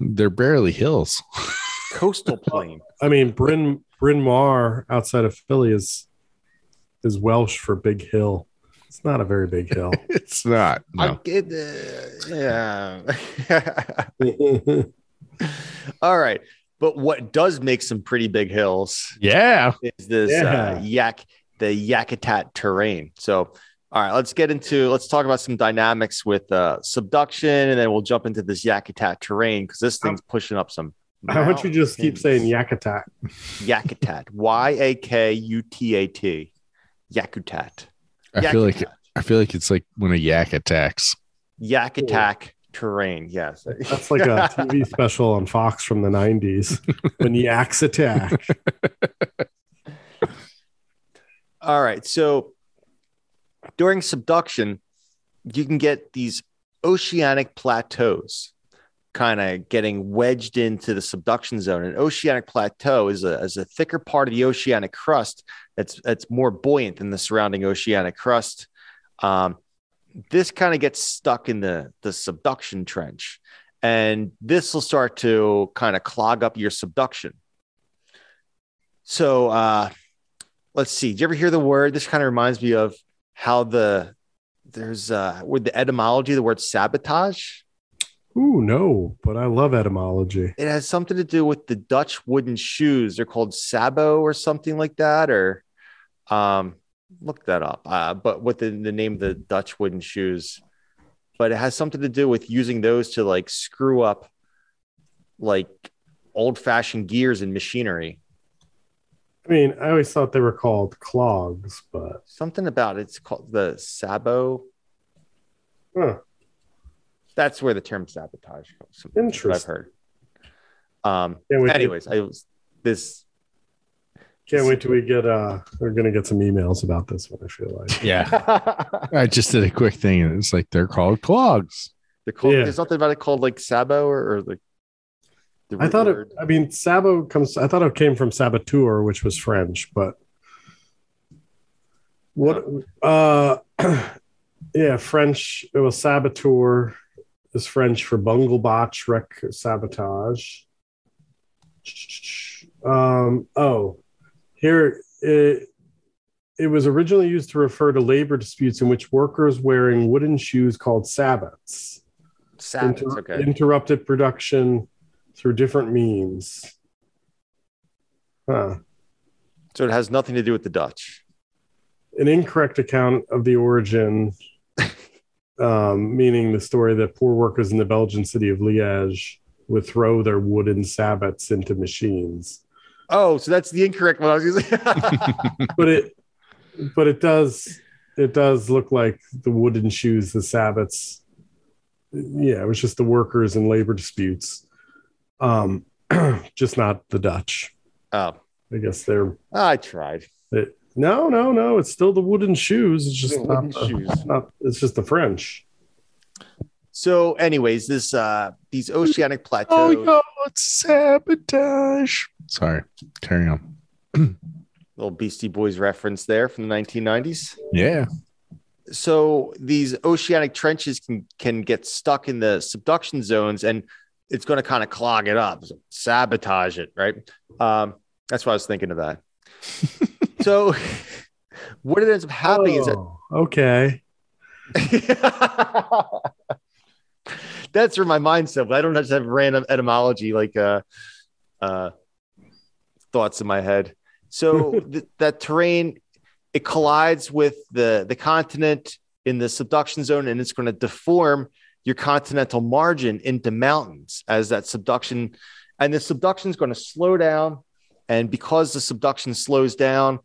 [0.00, 1.22] they're barely hills.
[1.92, 2.80] Coastal plain.
[3.02, 6.06] I mean, Bryn Bryn Mawr outside of Philly is
[7.04, 8.46] is Welsh for big hill.
[8.92, 9.90] It's not a very big hill.
[10.10, 10.82] it's not.
[10.98, 11.20] I No.
[11.24, 13.00] get uh, yeah.
[16.02, 16.42] All right.
[16.78, 19.72] But what does make some pretty big hills Yeah.
[19.98, 20.72] is this Yeah.
[20.74, 21.24] uh, yak
[21.58, 23.12] the Yakutat terrane.
[23.18, 23.54] So
[23.92, 27.90] all right, let's get into let's talk about some dynamics with uh, subduction, and then
[27.92, 30.92] we'll jump into this Yakutat terrane because this thing's pushing up some.
[31.30, 32.42] How about you just keep saying.
[32.42, 33.04] Yakutat?
[33.64, 34.30] Yakutat?
[34.32, 36.52] Y a k u t a t.
[37.14, 37.86] Yakutat.
[38.34, 38.92] I feel like Yakutat.
[39.14, 41.14] I feel like it's like when a yak attacks.
[41.58, 43.26] Yak attack terrain.
[43.28, 43.66] Yes.
[43.66, 44.24] That's like a
[44.56, 46.80] TV special on Fox from the 90s
[47.18, 48.42] when yaks attack.
[51.60, 52.04] All right.
[52.04, 52.54] So
[53.76, 54.80] during subduction,
[55.52, 56.42] you can get these
[56.84, 58.52] oceanic plateaus
[59.12, 61.84] kind of getting wedged into the subduction zone.
[61.84, 65.44] An oceanic plateau is a, is a thicker part of the oceanic crust
[65.76, 68.68] that's, that's more buoyant than the surrounding oceanic crust.
[69.18, 69.58] Um,
[70.30, 73.40] this kind of gets stuck in the, the subduction trench.
[73.82, 77.34] And this will start to kind of clog up your subduction.
[79.02, 79.90] So, uh,
[80.74, 81.10] let's see.
[81.10, 81.92] Did you ever hear the word?
[81.92, 82.94] This kind of reminds me of
[83.34, 84.14] how the
[84.70, 87.61] there's uh with the etymology, the word sabotage.
[88.36, 90.54] Ooh, no, but I love etymology.
[90.56, 93.16] It has something to do with the Dutch wooden shoes.
[93.16, 95.64] They're called sabo or something like that, or
[96.30, 96.76] um
[97.20, 97.82] look that up.
[97.84, 100.60] Uh, but with the, name of the Dutch wooden shoes.
[101.38, 104.30] But it has something to do with using those to like screw up
[105.38, 105.68] like
[106.34, 108.20] old-fashioned gears and machinery.
[109.46, 113.76] I mean, I always thought they were called clogs, but Something about it's called the
[113.76, 114.62] sabo.
[115.96, 116.18] huh,
[117.34, 119.12] That's where the term sabotage comes from.
[119.14, 119.90] That's what I've heard.
[121.04, 122.44] Um, can't wait, anyways, I was
[122.82, 123.24] this.
[124.48, 125.26] can't wait till we get.
[125.26, 127.40] uh We're gonna get some emails about this one.
[127.44, 128.02] I feel like.
[128.02, 128.28] Yeah.
[129.12, 131.90] I just did a quick thing and it's like they're called clogs.
[132.24, 132.62] They're called, Yeah.
[132.64, 134.58] There's something about it called like sabo or, or like.
[135.70, 136.28] The I thought word.
[136.30, 136.36] it.
[136.40, 137.56] I mean, Sabo comes.
[137.56, 140.16] I thought it came from saboteur, which was French, but
[142.34, 142.64] what?
[143.02, 143.56] Uh,
[144.74, 145.64] yeah, French.
[145.74, 146.94] It was saboteur
[147.54, 150.60] is French for bungle botch, wreck, sabotage.
[152.84, 153.46] Um.
[153.56, 153.98] Oh,
[154.54, 155.68] here it.
[156.58, 160.76] It was originally used to refer to labor disputes in which workers wearing wooden shoes
[160.76, 162.02] called sabots
[162.62, 163.42] Sabbats, Inter- okay.
[163.42, 164.88] interrupted production
[165.36, 166.76] through different means.
[168.48, 168.76] Huh.
[169.74, 171.24] So it has nothing to do with the Dutch.
[172.18, 174.32] An incorrect account of the origin,
[175.62, 179.36] um, meaning the story that poor workers in the Belgian city of Liège
[179.68, 182.64] would throw their wooden sabots into machines.
[183.08, 184.30] Oh, so that's the incorrect one.
[184.30, 184.64] I was using.
[185.76, 186.16] But it,
[186.96, 187.80] but it does,
[188.16, 191.20] it does look like the wooden shoes, the sabots.
[192.12, 194.66] Yeah, it was just the workers and labor disputes,
[195.40, 195.84] um,
[196.54, 197.74] just not the Dutch.
[198.12, 198.34] oh,
[198.72, 200.24] I guess they're I tried.
[200.50, 201.78] It, no, no, no.
[201.78, 203.06] It's still the wooden shoes.
[203.06, 204.24] It's just The not, the- shoes.
[204.26, 204.50] not.
[204.60, 205.66] It's just the French.
[206.94, 209.72] So, anyways, this uh these oceanic plateaus.
[209.72, 210.06] Oh, plateaus.
[210.06, 212.24] no, it's sabotage.
[212.46, 212.82] Sorry,
[213.20, 213.76] carry on.
[214.96, 217.56] little Beastie Boys reference there from the 1990s.
[217.72, 218.04] Yeah.
[218.90, 223.84] So these oceanic trenches can can get stuck in the subduction zones, and
[224.28, 227.14] it's going to kind of clog it up, so sabotage it, right?
[227.58, 227.94] Um,
[228.28, 229.20] that's why I was thinking of that.
[230.42, 230.74] so,
[231.82, 234.02] what it ends up happening is that Oh, okay.
[237.72, 238.68] that's where my mind's set.
[238.68, 240.82] But I don't just have random etymology like uh,
[241.60, 241.90] uh,
[243.12, 243.94] thoughts in my head.
[244.28, 246.00] So th- that terrain
[246.52, 251.48] it collides with the the continent in the subduction zone, and it's going to deform
[251.84, 255.34] your continental margin into mountains as that subduction,
[255.78, 257.58] and the subduction is going to slow down.
[258.08, 260.20] And because the subduction slows down,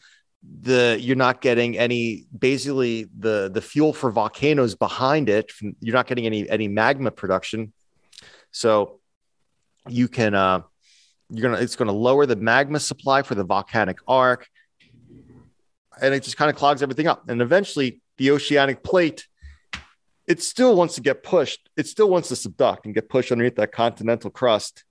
[0.61, 6.07] the you're not getting any basically the the fuel for volcanoes behind it you're not
[6.07, 7.73] getting any any magma production.
[8.51, 8.99] So
[9.87, 10.61] you can uh
[11.29, 14.47] you're gonna it's gonna lower the magma supply for the volcanic arc.
[15.99, 17.27] And it just kind of clogs everything up.
[17.27, 19.27] And eventually the oceanic plate
[20.27, 21.69] it still wants to get pushed.
[21.77, 24.83] It still wants to subduct and get pushed underneath that continental crust.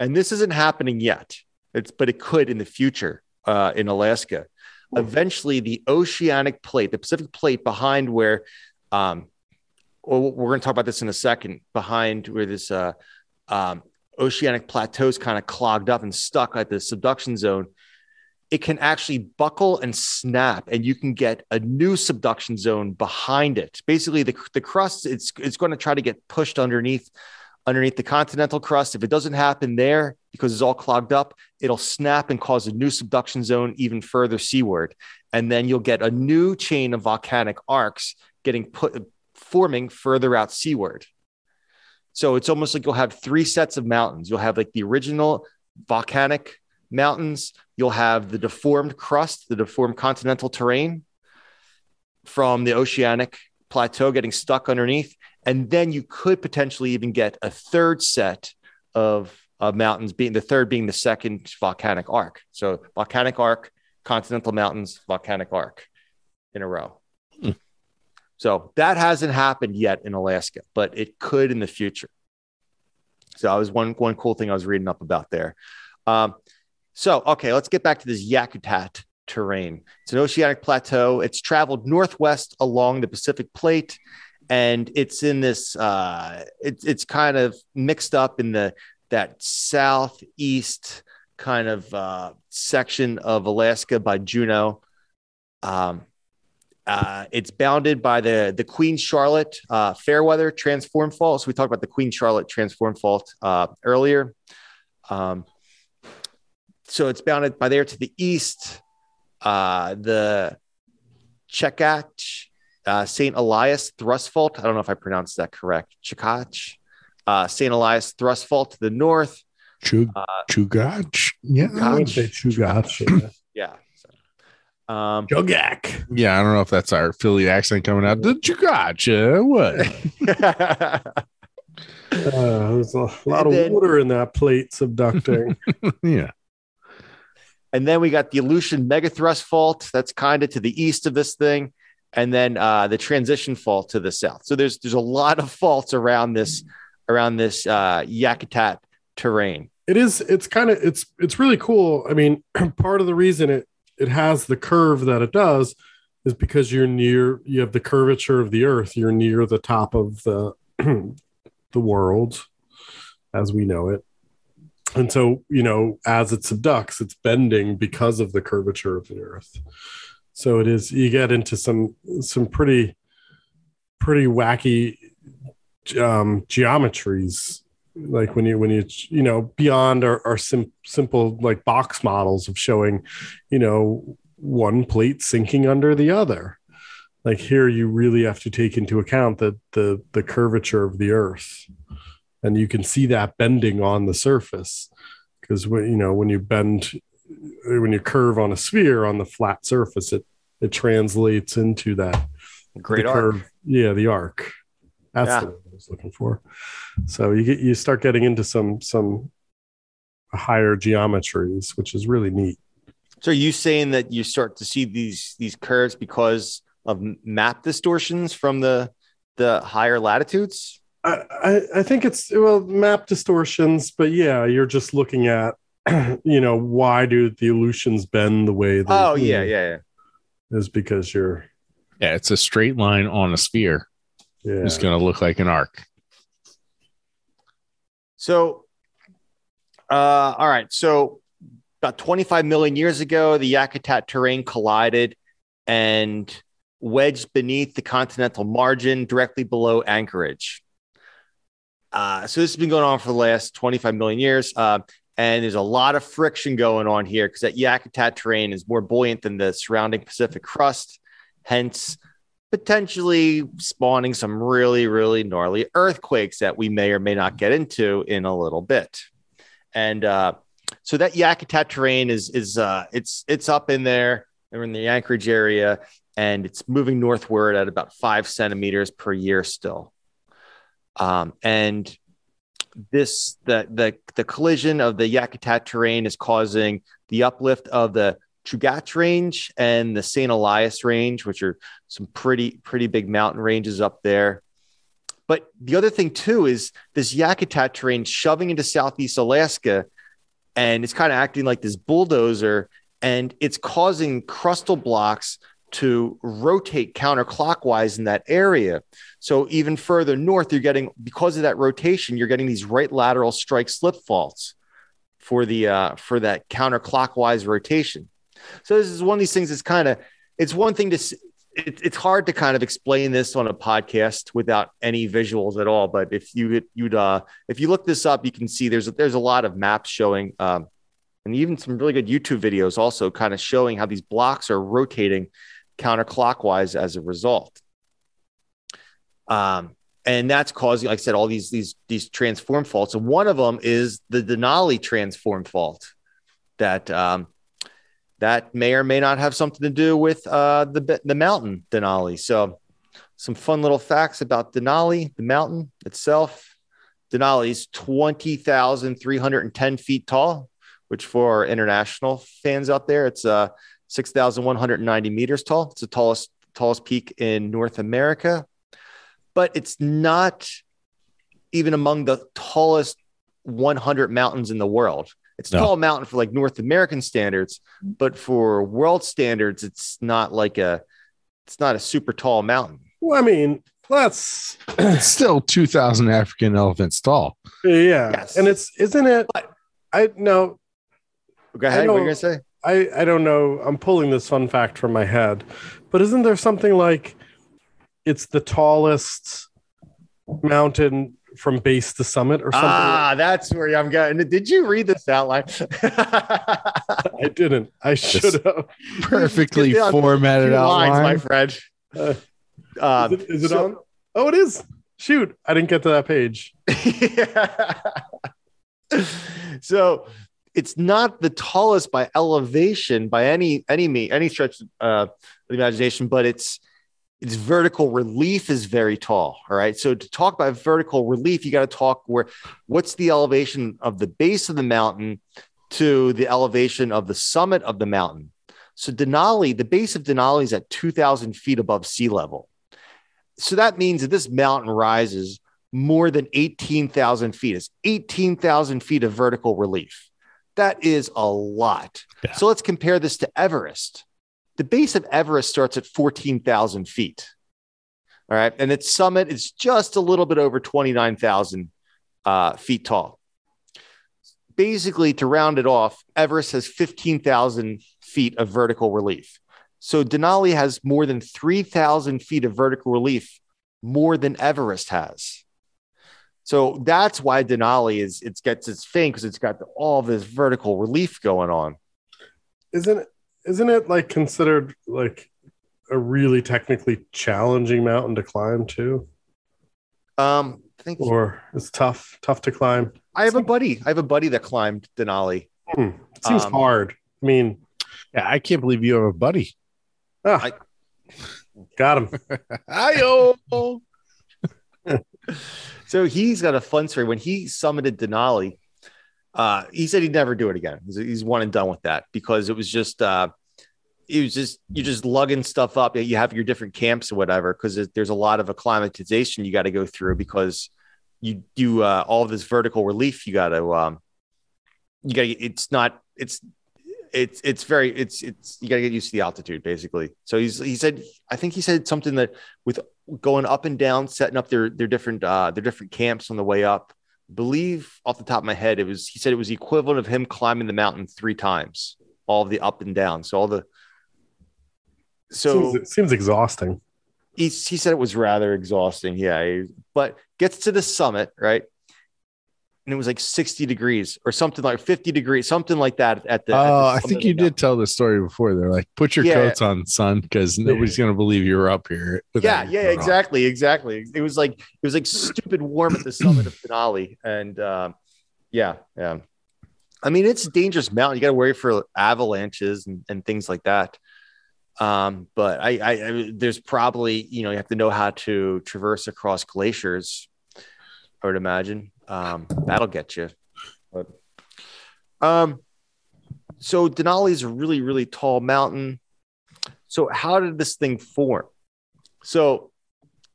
[0.00, 1.36] And this isn't happening yet
[1.74, 4.46] it's but it could in the future uh, in Alaska.
[4.94, 8.44] Eventually, the oceanic plate, the Pacific plate behind where,
[8.90, 9.28] um,
[10.02, 12.92] well, we're going to talk about this in a second, behind where this uh,
[13.48, 13.82] um,
[14.18, 17.66] oceanic plateaus kind of clogged up and stuck at the subduction zone,
[18.50, 23.56] it can actually buckle and snap, and you can get a new subduction zone behind
[23.56, 23.80] it.
[23.86, 27.10] Basically, the, the crust it's it's going to try to get pushed underneath
[27.66, 28.94] underneath the continental crust.
[28.94, 32.72] If it doesn't happen there because it's all clogged up, it'll snap and cause a
[32.72, 34.94] new subduction zone even further seaward.
[35.32, 40.52] And then you'll get a new chain of volcanic arcs getting put forming further out
[40.52, 41.06] seaward.
[42.12, 44.28] So it's almost like you'll have three sets of mountains.
[44.28, 45.46] You'll have like the original
[45.86, 46.56] volcanic
[46.90, 51.04] mountains, you'll have the deformed crust, the deformed continental terrain
[52.24, 53.38] from the oceanic
[53.70, 55.16] plateau getting stuck underneath.
[55.44, 58.52] And then you could potentially even get a third set
[58.94, 62.40] of, of mountains, being the third being the second volcanic arc.
[62.52, 63.70] So volcanic arc,
[64.04, 65.86] continental mountains, volcanic arc
[66.54, 66.98] in a row.
[68.42, 72.08] So that hasn't happened yet in Alaska, but it could in the future.
[73.36, 75.54] So that was one one cool thing I was reading up about there.
[76.08, 76.34] Um,
[76.92, 79.82] so okay, let's get back to this Yakutat terrane.
[80.02, 81.20] It's an oceanic plateau.
[81.20, 83.96] It's traveled northwest along the Pacific Plate,
[84.52, 85.74] and it's in this.
[85.74, 88.74] Uh, it's it's kind of mixed up in the
[89.08, 91.02] that southeast
[91.38, 94.82] kind of uh, section of Alaska by Juneau.
[95.62, 96.02] Um,
[96.86, 101.40] uh, it's bounded by the the Queen Charlotte uh, Fairweather Transform Fault.
[101.40, 104.34] So we talked about the Queen Charlotte Transform Fault uh, earlier.
[105.08, 105.46] Um,
[106.88, 108.82] so it's bounded by there to the east,
[109.40, 110.58] uh, the
[111.50, 112.50] Chekach
[112.86, 113.36] uh, St.
[113.36, 114.58] Elias Thrust Fault.
[114.58, 115.94] I don't know if I pronounced that correct.
[116.04, 116.76] Chekach
[117.26, 117.72] uh, St.
[117.72, 119.42] Elias Thrust Fault to the north.
[119.82, 121.32] Chug, Uh, Chugach.
[121.42, 121.68] Yeah.
[121.80, 123.00] I would say Chugach.
[123.10, 123.28] Yeah.
[123.54, 123.72] Yeah.
[124.88, 126.04] Um, Jogak.
[126.12, 126.38] Yeah.
[126.38, 128.22] I don't know if that's our Philly accent coming out.
[128.22, 129.08] The Chugach.
[129.08, 131.16] Uh, what?
[132.12, 135.56] Uh, there's a lot of then- water in that plate subducting.
[136.02, 136.30] yeah.
[137.72, 139.88] And then we got the Aleutian Megathrust Fault.
[139.94, 141.72] That's kind of to the east of this thing.
[142.14, 144.44] And then uh, the transition fault to the south.
[144.44, 146.62] So there's there's a lot of faults around this
[147.08, 148.78] around this uh, Yakutat
[149.16, 149.68] terrane.
[149.86, 152.42] it is it's kind of it's it's really cool i mean
[152.76, 155.74] part of the reason it it has the curve that it does
[156.24, 159.94] is because you're near you have the curvature of the earth you're near the top
[159.94, 162.46] of the the world
[163.34, 164.04] as we know it
[164.94, 169.20] and so you know as it subducts it's bending because of the curvature of the
[169.20, 169.58] earth
[170.32, 172.96] so it is you get into some some pretty
[174.00, 174.98] pretty wacky
[175.98, 177.62] um, geometries,
[177.94, 182.48] like when you when you you know beyond our, our sim- simple like box models
[182.48, 183.04] of showing,
[183.50, 186.58] you know, one plate sinking under the other.
[187.24, 191.10] Like here, you really have to take into account that the the curvature of the
[191.10, 191.66] Earth,
[192.42, 194.90] and you can see that bending on the surface
[195.40, 196.92] because when you know when you bend
[197.64, 200.24] when you curve on a sphere on the flat surface, it
[200.60, 202.28] it translates into that
[202.80, 203.50] Great arc.
[203.64, 204.52] Yeah, the arc.
[205.12, 205.40] That's Yeah.
[205.40, 206.40] the word I was looking for.
[207.06, 209.30] So you get you start getting into some some
[210.32, 212.58] higher geometries, which is really neat.
[213.20, 217.62] So are you saying that you start to see these these curves because of map
[217.62, 218.90] distortions from the
[219.36, 220.80] the higher latitudes?
[221.04, 225.54] I, I I think it's well map distortions, but yeah, you're just looking at
[226.24, 230.58] you know why do the Aleutians bend the way they Oh yeah, yeah, yeah.
[230.58, 231.44] is because you're
[232.00, 233.88] Yeah, it's a straight line on a sphere.
[234.44, 235.84] yeah It's going to look like an arc.
[238.16, 238.66] So,
[239.90, 240.72] uh, all right.
[240.72, 241.20] So,
[241.82, 245.16] about 25 million years ago, the Yakutat terrane collided
[245.66, 246.32] and
[246.78, 250.62] wedged beneath the continental margin directly below Anchorage.
[251.90, 254.52] Uh, so, this has been going on for the last 25 million years.
[254.54, 254.78] Uh,
[255.16, 258.80] and there's a lot of friction going on here because that Yakutat terrane is more
[258.80, 261.00] buoyant than the surrounding Pacific crust,
[261.44, 261.98] hence
[262.50, 268.04] potentially spawning some really, really gnarly earthquakes that we may or may not get into
[268.06, 269.00] in a little bit.
[269.74, 270.34] And uh,
[270.82, 274.26] so that Yakutat terrane is is uh, it's it's up in there.
[274.50, 275.80] We're in the Anchorage area,
[276.16, 279.92] and it's moving northward at about five centimeters per year still.
[280.96, 281.96] Um, and
[282.90, 288.18] this the the the collision of the Yakutat terrane is causing the uplift of the
[288.44, 290.30] Chugach Range and the St.
[290.30, 291.58] Elias Range, which are
[291.88, 294.42] some pretty pretty big mountain ranges up there.
[295.28, 299.86] But the other thing too is this Yakutat terrane shoving into southeast Alaska,
[300.56, 302.68] and it's kind of acting like this bulldozer,
[303.00, 305.38] and it's causing crustal blocks
[305.72, 308.82] to rotate counterclockwise in that area.
[309.20, 313.32] So even further north, you're getting because of that rotation, you're getting these right lateral
[313.32, 314.54] strike slip faults
[315.18, 318.08] for the uh, for that counterclockwise rotation.
[318.64, 319.98] So this is one of these things that's kind of
[320.38, 320.96] it's one thing to
[321.54, 325.66] it, it's hard to kind of explain this on a podcast without any visuals at
[325.66, 325.88] all.
[325.88, 329.14] But if you you'd uh if you look this up, you can see there's there's
[329.14, 330.66] a lot of maps showing um,
[331.24, 334.60] and even some really good YouTube videos also kind of showing how these blocks are
[334.60, 335.28] rotating
[335.82, 337.60] counterclockwise as a result.
[339.28, 342.94] Um, and that's causing, like I said, all these these these transform faults.
[342.94, 345.92] And one of them is the Denali transform fault
[346.58, 347.28] that um,
[348.18, 352.18] that may or may not have something to do with uh, the the mountain Denali.
[352.18, 352.58] So,
[353.16, 356.56] some fun little facts about Denali, the mountain itself.
[357.12, 360.48] Denali is twenty thousand three hundred and ten feet tall,
[360.88, 363.48] which for international fans out there, it's uh,
[363.92, 365.70] six thousand one hundred ninety meters tall.
[365.72, 368.46] It's the tallest tallest peak in North America,
[369.34, 370.48] but it's not
[371.52, 372.96] even among the tallest
[373.44, 375.10] 100 mountains in the world.
[375.38, 375.60] It's a No.
[375.62, 380.82] tall mountain for like North American standards, but for world standards, it's not like a
[381.46, 382.80] it's not a super tall mountain.
[383.00, 387.36] well, I mean that's It's still 2,000 African elephants tall.
[387.64, 388.36] yeah, Yes.
[388.36, 389.26] and it's isn't it?
[389.92, 390.58] I no,
[391.58, 391.86] Go ahead.
[391.88, 392.38] What are you gonna say?
[392.64, 393.60] I I don't know.
[393.64, 395.44] I'm pulling this fun fact from my head,
[395.90, 397.16] but isn't there something like
[398.04, 399.48] it's the tallest
[400.42, 402.68] mountain from base to summit or something?
[402.70, 404.16] Ah, that's where I'm going.
[404.28, 405.44] Did you read this outline?
[405.82, 407.72] I didn't.
[407.82, 408.66] I should have.
[409.00, 411.18] Perfectly formatted Two lines, my outline.
[411.18, 411.58] friend.
[411.96, 412.14] Uh,
[412.80, 413.76] Um, is it, is it so- on?
[414.14, 414.62] Oh, it is.
[414.98, 416.54] Shoot, I didn't get to that page.
[419.60, 420.06] so
[420.54, 425.10] it's not the tallest by elevation by any any me any stretch uh, of
[425.48, 426.60] the imagination, but it's
[427.20, 429.38] its vertical relief is very tall.
[429.48, 429.76] All right.
[429.76, 432.26] So to talk about vertical relief, you got to talk where
[432.66, 435.20] what's the elevation of the base of the mountain
[435.70, 438.32] to the elevation of the summit of the mountain.
[438.74, 442.48] So Denali, the base of Denali is at 2,000 feet above sea level.
[443.38, 445.38] So that means that this mountain rises
[445.72, 447.56] more than 18,000 feet.
[447.56, 450.10] It's 18,000 feet of vertical relief.
[450.56, 452.04] That is a lot.
[452.24, 452.32] Yeah.
[452.32, 454.04] So let's compare this to Everest.
[454.56, 457.28] The base of Everest starts at 14,000 feet.
[458.30, 458.52] All right.
[458.58, 461.70] And its summit is just a little bit over 29,000
[462.24, 463.18] uh, feet tall.
[464.54, 469.38] Basically, to round it off, Everest has 15,000 feet of vertical relief.
[469.78, 473.40] So Denali has more than 3,000 feet of vertical relief,
[473.82, 475.44] more than Everest has.
[476.52, 480.76] So that's why Denali is it gets its fame because it's got all this vertical
[480.76, 481.76] relief going on.
[482.74, 483.06] Isn't it?
[483.46, 485.30] Isn't it like considered like
[485.90, 489.08] a really technically challenging mountain to climb too?
[490.18, 492.92] Um, I think Or it's tough, tough to climb.
[493.14, 493.80] I have a buddy.
[493.86, 495.48] I have a buddy that climbed Denali.
[495.68, 495.92] Hmm.
[496.16, 496.94] It seems Um, hard.
[497.22, 497.62] I mean,
[498.12, 499.54] Yeah, I can't believe you have a buddy.
[500.26, 500.52] ah, I-
[501.78, 502.08] got him.
[502.68, 503.36] Hi-yo.
[505.92, 507.06] So he's got a fun story.
[507.06, 508.56] When he summited Denali,
[509.34, 510.78] uh, he said he'd never do it again.
[510.86, 513.28] He's, he's one and done with that because it was just, uh,
[514.08, 515.94] it was just you're just lugging stuff up.
[515.94, 519.64] You have your different camps or whatever because there's a lot of acclimatization you got
[519.64, 520.70] to go through because
[521.20, 523.26] you do uh, all this vertical relief.
[523.26, 523.98] You got to, um,
[525.02, 525.26] you got.
[525.26, 526.00] It's not.
[526.16, 526.40] It's
[527.12, 530.10] it's it's very it's it's you got to get used to the altitude basically.
[530.24, 532.34] So he's he said I think he said something that
[532.64, 532.80] with
[533.20, 536.44] going up and down, setting up their their different uh their different camps on the
[536.44, 536.92] way up.
[537.32, 539.98] Believe off the top of my head, it was he said it was the equivalent
[539.98, 541.96] of him climbing the mountain three times,
[542.26, 543.22] all the up and down.
[543.22, 543.64] So all the
[545.30, 546.80] so seems, seems exhausting.
[547.34, 549.16] he, he said it was rather exhausting.
[549.16, 549.62] Yeah.
[549.94, 551.62] but gets to the summit, right?
[552.84, 556.46] And it was like 60 degrees or something like 50 degrees, something like that at
[556.46, 556.56] the.
[556.56, 558.56] Oh, I think you did tell the story before.
[558.56, 559.34] They're like, put your Yeah.
[559.34, 562.24] coats on, son, because nobody's gonna believe you were up here.
[562.34, 565.94] yeah yeah your coat on." exactly exactly it was like it was like stupid warm
[565.94, 567.94] at the summit of denali and um
[568.50, 569.18] yeah yeah
[570.02, 573.48] i mean it's a dangerous mountain you got to worry for avalanches and, and things
[573.48, 573.96] like that
[574.80, 578.60] um but I, I i there's probably you know you have to know how to
[578.60, 580.28] traverse across glaciers
[581.22, 583.28] i would imagine um that'll get you
[583.92, 584.06] but
[585.20, 585.60] um
[586.58, 589.00] so denali is a really really tall mountain
[589.88, 591.46] so how did this thing form
[592.22, 592.70] so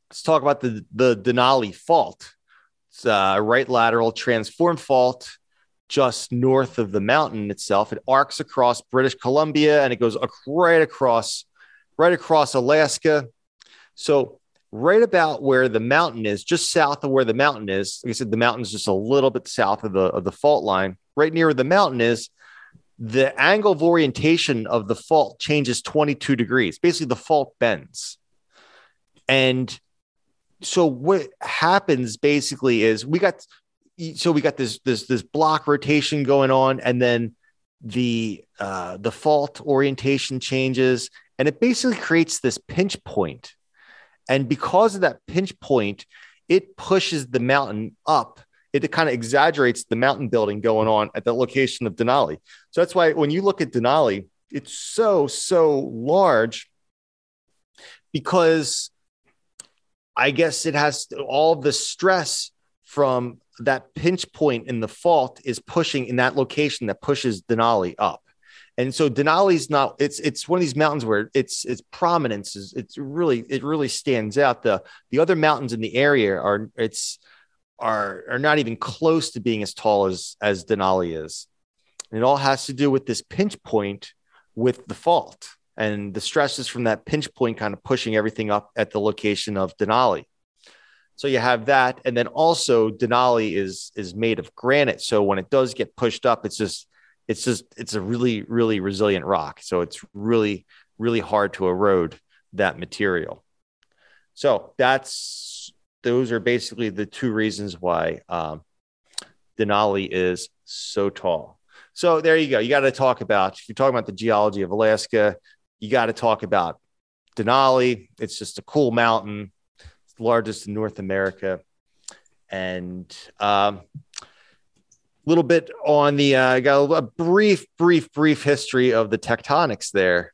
[0.09, 2.33] let's talk about the, the Denali fault.
[2.91, 5.37] It's a right lateral transform fault
[5.89, 7.93] just north of the mountain itself.
[7.93, 11.45] It arcs across British Columbia and it goes right across,
[11.97, 13.27] right across Alaska.
[13.95, 14.39] So
[14.71, 18.01] right about where the mountain is, just south of where the mountain is.
[18.03, 20.63] Like I said, the mountain's just a little bit south of the of the fault
[20.63, 20.97] line.
[21.15, 22.29] Right near where the mountain is,
[22.99, 26.79] the angle of orientation of the fault changes 22 degrees.
[26.79, 28.17] Basically, the fault bends.
[29.27, 29.77] And
[30.61, 33.45] so what happens basically is we got
[34.15, 37.35] so we got this this this block rotation going on, and then
[37.81, 43.53] the uh, the fault orientation changes, and it basically creates this pinch point.
[44.29, 46.05] And because of that pinch point,
[46.49, 48.39] it pushes the mountain up.
[48.73, 52.37] It kind of exaggerates the mountain building going on at the location of Denali.
[52.71, 56.69] So that's why when you look at Denali, it's so so large
[58.13, 58.91] because
[60.15, 62.51] I guess it has all the stress
[62.83, 67.95] from that pinch point in the fault is pushing in that location that pushes Denali
[67.97, 68.21] up.
[68.77, 72.73] And so Denali's not it's it's one of these mountains where it's its prominence is
[72.75, 74.61] it's really it really stands out.
[74.61, 77.17] The the other mountains in the area are it's
[77.79, 81.47] are are not even close to being as tall as as Denali is.
[82.11, 84.13] And it all has to do with this pinch point
[84.55, 88.71] with the fault and the stresses from that pinch point kind of pushing everything up
[88.75, 90.25] at the location of Denali.
[91.15, 95.01] So you have that, and then also Denali is is made of granite.
[95.01, 96.86] So when it does get pushed up, it's just
[97.27, 99.59] it's just it's a really really resilient rock.
[99.61, 100.65] So it's really
[100.97, 102.19] really hard to erode
[102.53, 103.43] that material.
[104.33, 105.71] So that's
[106.03, 108.61] those are basically the two reasons why um,
[109.59, 111.59] Denali is so tall.
[111.93, 112.59] So there you go.
[112.59, 115.35] You got to talk about if you're talking about the geology of Alaska,
[115.79, 116.79] you got to talk about
[117.35, 118.09] Denali.
[118.19, 121.59] It's just a cool mountain, it's largest in North America,
[122.49, 123.81] and um,
[125.27, 129.91] little bit on the uh, got a, a brief, brief, brief history of the tectonics
[129.91, 130.33] there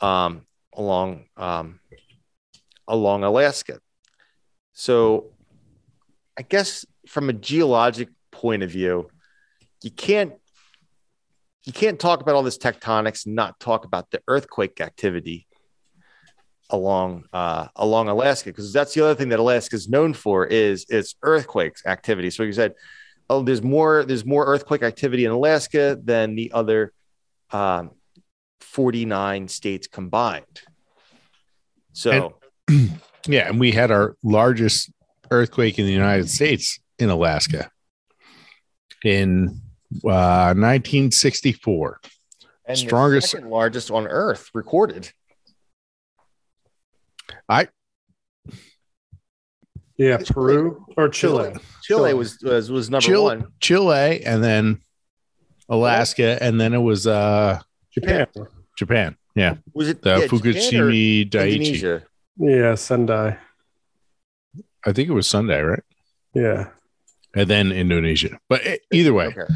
[0.00, 1.80] um, along um,
[2.88, 3.78] along Alaska.
[4.72, 5.32] So,
[6.38, 9.10] I guess from a geologic point of view,
[9.82, 10.32] you can't
[11.64, 15.46] you can't talk about all this tectonics and not talk about the earthquake activity
[16.70, 20.86] along uh, along Alaska because that's the other thing that Alaska is known for is
[20.88, 22.30] its earthquakes activity.
[22.30, 22.74] So you said,
[23.32, 26.92] oh, there's more there's more earthquake activity in Alaska than the other
[27.50, 27.90] um,
[28.60, 30.60] 49 states combined.
[31.92, 32.38] So
[33.26, 34.90] Yeah, and we had our largest
[35.30, 37.70] earthquake in the United States in Alaska
[39.04, 39.60] in
[40.04, 42.00] uh, 1964.
[42.66, 45.12] and strongest- second largest on Earth recorded.
[47.48, 47.68] Yeah,
[50.02, 51.54] Yeah, Peru or Chile.
[51.82, 53.44] Chile was was, was number Chile, one.
[53.60, 54.80] Chile, and then
[55.68, 57.60] Alaska, and then it was uh
[57.92, 58.26] Japan.
[58.76, 59.16] Japan.
[59.34, 61.52] Yeah, Was it the yeah, Fukushima Daiichi.
[61.56, 62.02] Indonesia?
[62.36, 63.38] Yeah, Sendai.
[64.84, 65.82] I think it was Sendai, right?
[66.34, 66.68] Yeah.
[67.34, 68.38] And then Indonesia.
[68.48, 68.60] But
[68.92, 69.46] either way, Okay.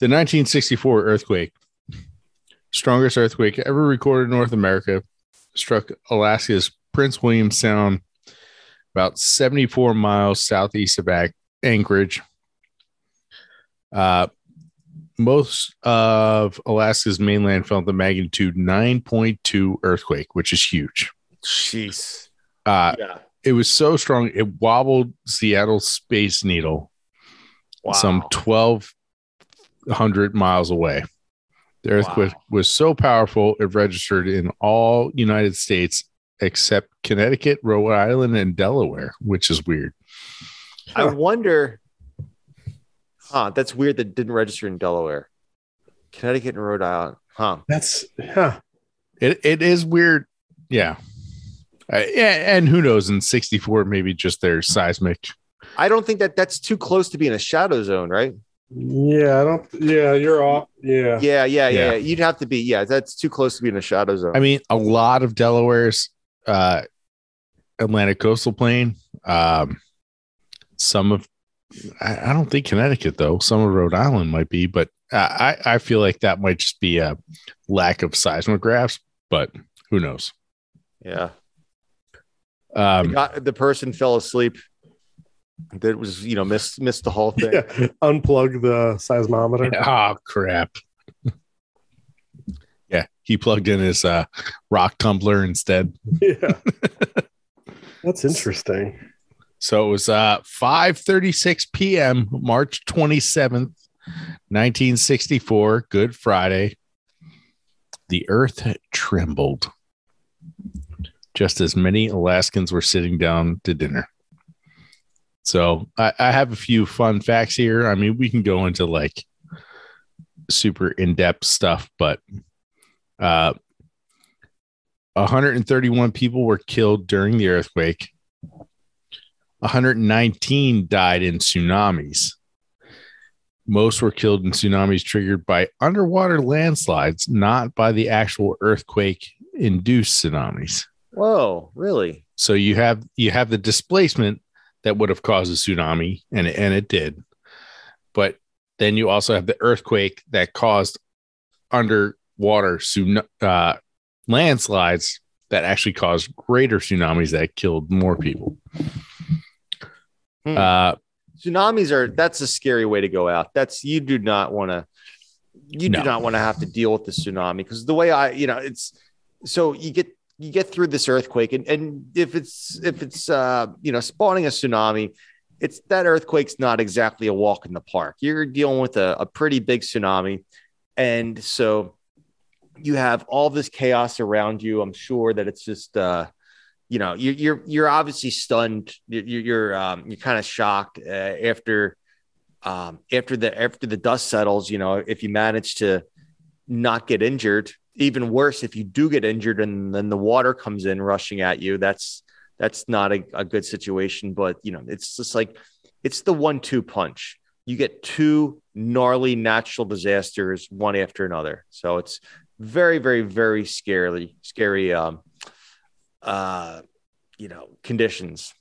[0.00, 1.52] the 1964 earthquake,
[2.72, 5.04] strongest earthquake ever recorded in North America,
[5.54, 8.00] struck Alaska's Prince William Sound,
[8.94, 11.08] about 74 miles southeast of
[11.62, 12.20] Anchorage.
[13.92, 14.26] Uh,
[15.18, 21.10] most of Alaska's mainland felt the magnitude 9.2 earthquake, which is huge.
[21.44, 22.28] Jeez.
[22.64, 23.18] Uh, Yeah.
[23.44, 26.90] it was so strong it wobbled Seattle Space Needle
[27.84, 27.92] Wow.
[27.92, 31.02] some 1200 miles away.
[31.82, 32.42] The earthquake Wow.
[32.50, 36.04] was so powerful it registered in all United States
[36.42, 39.94] except Connecticut, Rhode Island, and Delaware, which is weird.
[40.94, 41.80] I wonder.
[43.22, 45.30] Huh, that's weird that didn't register in Delaware.
[46.12, 47.16] Connecticut and Rhode Island.
[47.34, 47.58] Huh.
[47.68, 48.60] That's huh.
[49.20, 50.26] It it is weird.
[50.68, 50.96] Yeah.
[51.92, 55.28] Uh, yeah, and who knows in 64 maybe just their seismic.
[55.76, 58.34] I don't think that that's too close to being a shadow zone, right?
[58.74, 60.68] Yeah, I don't yeah, you're off.
[60.82, 61.18] Yeah.
[61.20, 61.68] Yeah, yeah, yeah.
[61.68, 61.90] Yeah.
[61.90, 61.94] yeah.
[61.96, 62.60] You'd have to be.
[62.60, 64.36] Yeah, that's too close to being a shadow zone.
[64.36, 66.10] I mean, a lot of Delaware's
[66.46, 66.82] uh,
[67.78, 68.96] Atlantic coastal plain.
[69.24, 69.80] Um,
[70.78, 71.28] some of,
[72.00, 73.38] I, I don't think Connecticut though.
[73.38, 76.80] Some of Rhode Island might be, but I, I I feel like that might just
[76.80, 77.16] be a
[77.68, 78.98] lack of seismographs.
[79.30, 79.50] But
[79.90, 80.32] who knows?
[81.04, 81.30] yeah.
[82.74, 84.56] the, Um, guy, the person fell asleep.
[85.80, 87.52] That was, you know, missed missed the whole thing.
[87.78, 87.88] Yeah.
[88.02, 89.72] Unplug the seismometer.
[89.86, 90.70] oh crap!
[92.92, 94.26] Yeah, he plugged in his uh,
[94.70, 95.96] rock tumbler instead.
[96.20, 96.58] Yeah.
[98.04, 98.98] That's interesting.
[99.60, 102.28] So it was uh 5:36 p.m.
[102.32, 103.74] March 27th,
[104.48, 106.76] 1964, Good Friday.
[108.08, 109.70] The earth trembled.
[111.34, 114.08] Just as many Alaskans were sitting down to dinner.
[115.44, 117.86] So I, I have a few fun facts here.
[117.86, 119.24] I mean, we can go into like
[120.50, 122.20] super in-depth stuff, but
[123.18, 123.54] uh
[125.14, 128.10] 131 people were killed during the earthquake.
[129.58, 132.34] 119 died in tsunamis.
[133.66, 140.24] Most were killed in tsunamis triggered by underwater landslides, not by the actual earthquake induced
[140.24, 140.86] tsunamis.
[141.10, 142.24] Whoa, really?
[142.36, 144.40] So you have you have the displacement
[144.82, 147.22] that would have caused a tsunami, and it, and it did.
[148.14, 148.36] But
[148.78, 150.98] then you also have the earthquake that caused
[151.70, 153.74] underwater tsuna- uh,
[154.28, 155.20] landslides
[155.50, 158.56] that actually caused greater tsunamis that killed more people.
[160.44, 160.56] Hmm.
[160.58, 160.94] Uh,
[161.38, 163.52] Tsunamis are that's a scary way to go out.
[163.52, 164.86] That's you do not want to
[165.68, 165.98] you No.
[166.00, 168.46] do not want to have to deal with the tsunami because the way I, you
[168.46, 168.92] know, it's
[169.44, 173.66] so you get you get through this earthquake and and if it's if it's uh
[173.80, 175.14] you know spawning a tsunami,
[175.60, 178.16] it's that earthquake's not exactly a walk in the park.
[178.20, 180.44] You're dealing with a, a pretty big tsunami,
[180.96, 181.94] and so
[182.82, 184.80] you have all this chaos around you.
[184.82, 186.26] I'm sure that it's just uh
[186.88, 188.94] you know you're you're you're obviously stunned.
[189.08, 191.96] You're you're um, you're kind of shocked uh, after
[192.62, 196.04] um, after the after the dust settles you know if you manage to
[196.68, 200.84] not get injured even worse if you do get injured and then the water comes
[200.84, 202.22] in rushing at you that's
[202.62, 204.34] that's not a, a good situation.
[204.34, 205.56] But you know it's just like
[206.04, 207.38] it's the one two punch.
[207.66, 211.64] You get two gnarly natural disasters one after another.
[211.70, 212.20] So it's
[212.62, 215.20] very very very scary scary um
[216.22, 216.80] uh
[217.38, 218.54] you know conditions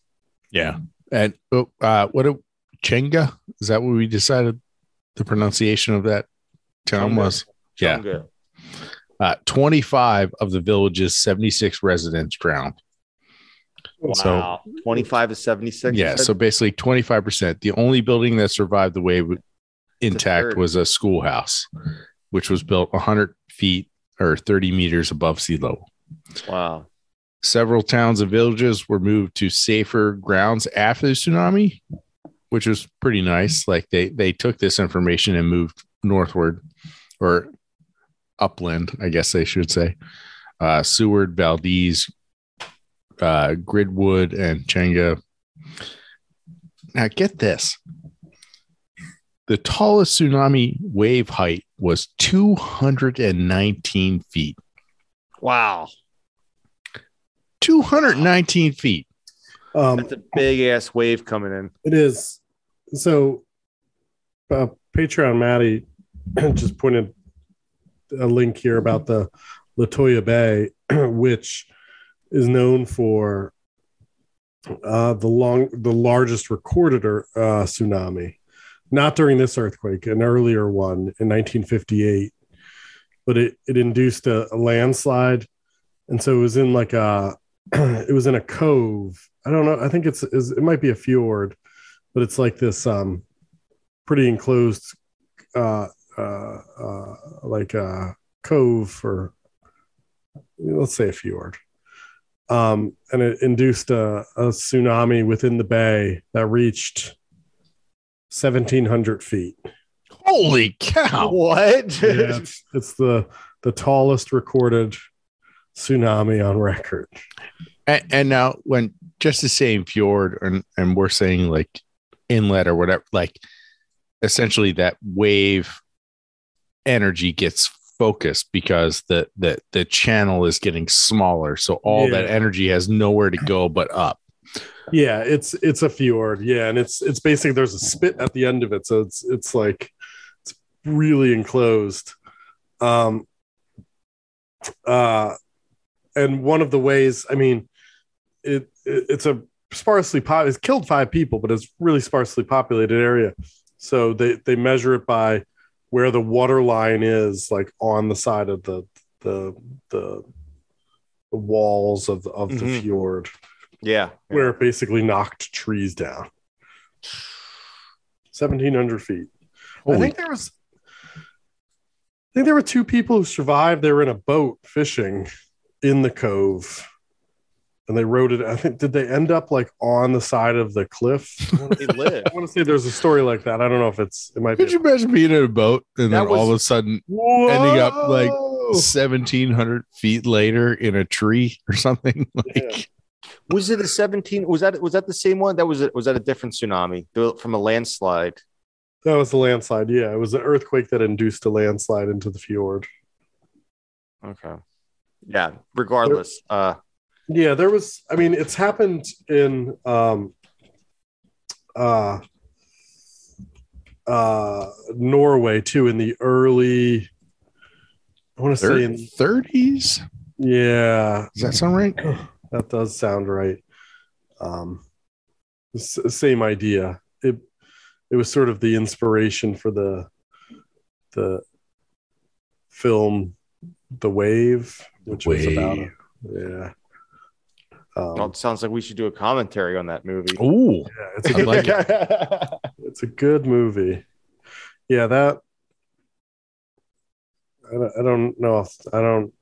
[0.51, 0.79] Yeah.
[1.11, 2.39] And oh, uh, what a
[2.83, 4.59] Chenga is that what we decided
[5.17, 6.25] the pronunciation of that
[6.85, 7.17] town Chunga.
[7.17, 7.45] was?
[7.79, 7.99] Yeah.
[7.99, 8.27] Chunga.
[9.19, 12.73] Uh, 25 of the village's 76 residents drowned.
[13.99, 16.15] wow So- 25 to 76 Yeah.
[16.15, 17.59] So basically 25%.
[17.61, 19.27] The only building that survived the wave
[19.99, 20.57] intact third.
[20.57, 21.67] was a schoolhouse,
[22.31, 23.90] which was built 100 feet
[24.21, 25.89] or 30 meters above sea level.
[26.47, 26.85] wow
[27.43, 31.81] Several towns and villages were moved to safer grounds after the tsunami,
[32.51, 33.67] which was pretty nice.
[33.67, 36.61] Like they they took this information and moved northward
[37.19, 37.47] or
[38.37, 39.95] upland, I guess they should say.
[40.59, 42.11] Uh, Seward, Valdez,
[43.19, 45.19] uh, Girdwood, and Chenga.
[46.93, 47.75] Now get this:
[49.51, 54.57] the tallest tsunami wave height was 219 feet.
[55.41, 55.89] wow
[57.59, 59.07] 219 feet.
[59.75, 61.69] Um, That's a big ass wave coming in.
[61.83, 62.39] It is.
[62.93, 63.43] So,
[64.49, 65.85] uh, Patreon Maddie
[66.53, 67.13] just pointed
[68.17, 69.29] a link here about the
[69.77, 70.69] Lituya Bay,
[71.09, 71.67] which
[72.31, 73.51] is known for
[74.83, 78.37] uh, the long, the largest recorded uh, tsunami.
[78.91, 82.33] Not during this earthquake, an earlier one in 1958,
[83.25, 85.47] but it it induced a, a landslide,
[86.09, 87.37] and so it was in like a,
[87.73, 89.17] it was in a cove.
[89.45, 89.79] I don't know.
[89.79, 91.55] I think it's, it might be a fjord,
[92.13, 93.23] but it's like this um
[94.05, 94.95] pretty enclosed
[95.55, 95.87] uh
[96.17, 99.33] uh, uh like a cove or
[100.57, 101.57] let's say a fjord
[102.49, 107.15] um and it induced a, a tsunami within the bay that reached
[108.31, 109.57] 1700 feet
[110.25, 111.29] Holy cow!
[111.31, 112.01] What?
[112.01, 113.27] yeah, it's, it's the
[113.63, 114.95] the tallest recorded
[115.77, 117.07] tsunami on record
[117.87, 121.81] And, and now, when just the same fjord, and and we're saying like
[122.29, 123.37] inlet or whatever, like
[124.21, 125.81] essentially that wave
[126.85, 127.67] energy gets
[127.97, 133.29] focused because the the the channel is getting smaller, so all that energy has nowhere
[133.29, 134.19] to go but up.
[134.91, 136.41] Yeah, it's it's a fjord.
[136.41, 139.23] Yeah, and it's it's basically there's a spit at the end of it, so it's
[139.23, 139.91] it's like
[140.43, 140.53] it's
[140.85, 142.13] really enclosed.
[142.79, 143.27] Um
[144.85, 145.35] uh
[146.15, 147.69] and one of the ways, I mean,
[148.43, 152.95] it, it it's a sparsely pop it's killed five people, but it's really sparsely populated
[153.01, 153.33] area.
[153.77, 155.43] So they they measure it by
[155.89, 158.83] where the water line is like on the side of the
[159.21, 159.55] the
[159.89, 160.23] the,
[161.31, 162.81] the walls of of the Mhm.
[162.81, 163.29] fjord
[163.81, 164.09] yeah.
[164.27, 166.29] where it basically knocked trees down.
[168.37, 169.27] 1700 feet.
[169.87, 170.51] I think there was
[172.31, 173.81] I think there were two people who survived.
[173.81, 175.27] They were in a boat fishing
[175.83, 176.87] in the cove.
[177.89, 178.41] And they rode it.
[178.41, 181.35] I think did they end up like on the side of the cliff?
[181.77, 182.23] They live.
[182.25, 183.59] I want to say there's a story like that.
[183.59, 185.85] I don't know if it's it might be Could you imagine being in a boat
[185.97, 191.03] and That then all of a sudden ending up like 1700 feet later in a
[191.03, 192.27] tree or something?
[192.55, 192.89] Like,
[193.49, 194.47] Was it a 17?
[194.47, 195.55] Was that was that the same one?
[195.55, 195.93] That was it.
[195.93, 197.05] Was that a different tsunami
[197.39, 198.39] from a landslide?
[199.03, 199.89] that was the landslide.
[199.89, 202.85] Yeah, it was an earthquake that induced a landslide into the fjord.
[204.23, 204.55] Okay.
[205.25, 205.51] Yeah.
[205.75, 206.75] Regardless, uh,
[207.27, 208.03] Yeah, there was.
[208.11, 210.33] I mean, it's happened in um,
[211.75, 212.19] uh,
[214.05, 217.09] uh, Norway too in the early.
[218.37, 220.01] I want to say, in, 30s?
[220.37, 221.95] yeah, Does that sound right?
[222.51, 223.63] that does sound right.
[224.39, 224.85] Um,
[225.75, 227.01] s- same idea.
[227.23, 227.37] It
[228.09, 230.07] it was sort of the inspiration for the
[231.13, 231.41] the
[232.69, 233.35] film
[233.99, 235.91] The Wave, which was about a,
[236.23, 236.73] yeah.
[237.97, 240.35] Um, well, it sounds like we should do a commentary on that movie.
[240.39, 242.49] Oh, yeah, it's a I good, like it.
[242.85, 244.05] it's a good movie.
[244.87, 245.39] Yeah, that
[247.69, 248.59] I don't, I don't know.
[248.59, 249.33] If, I don't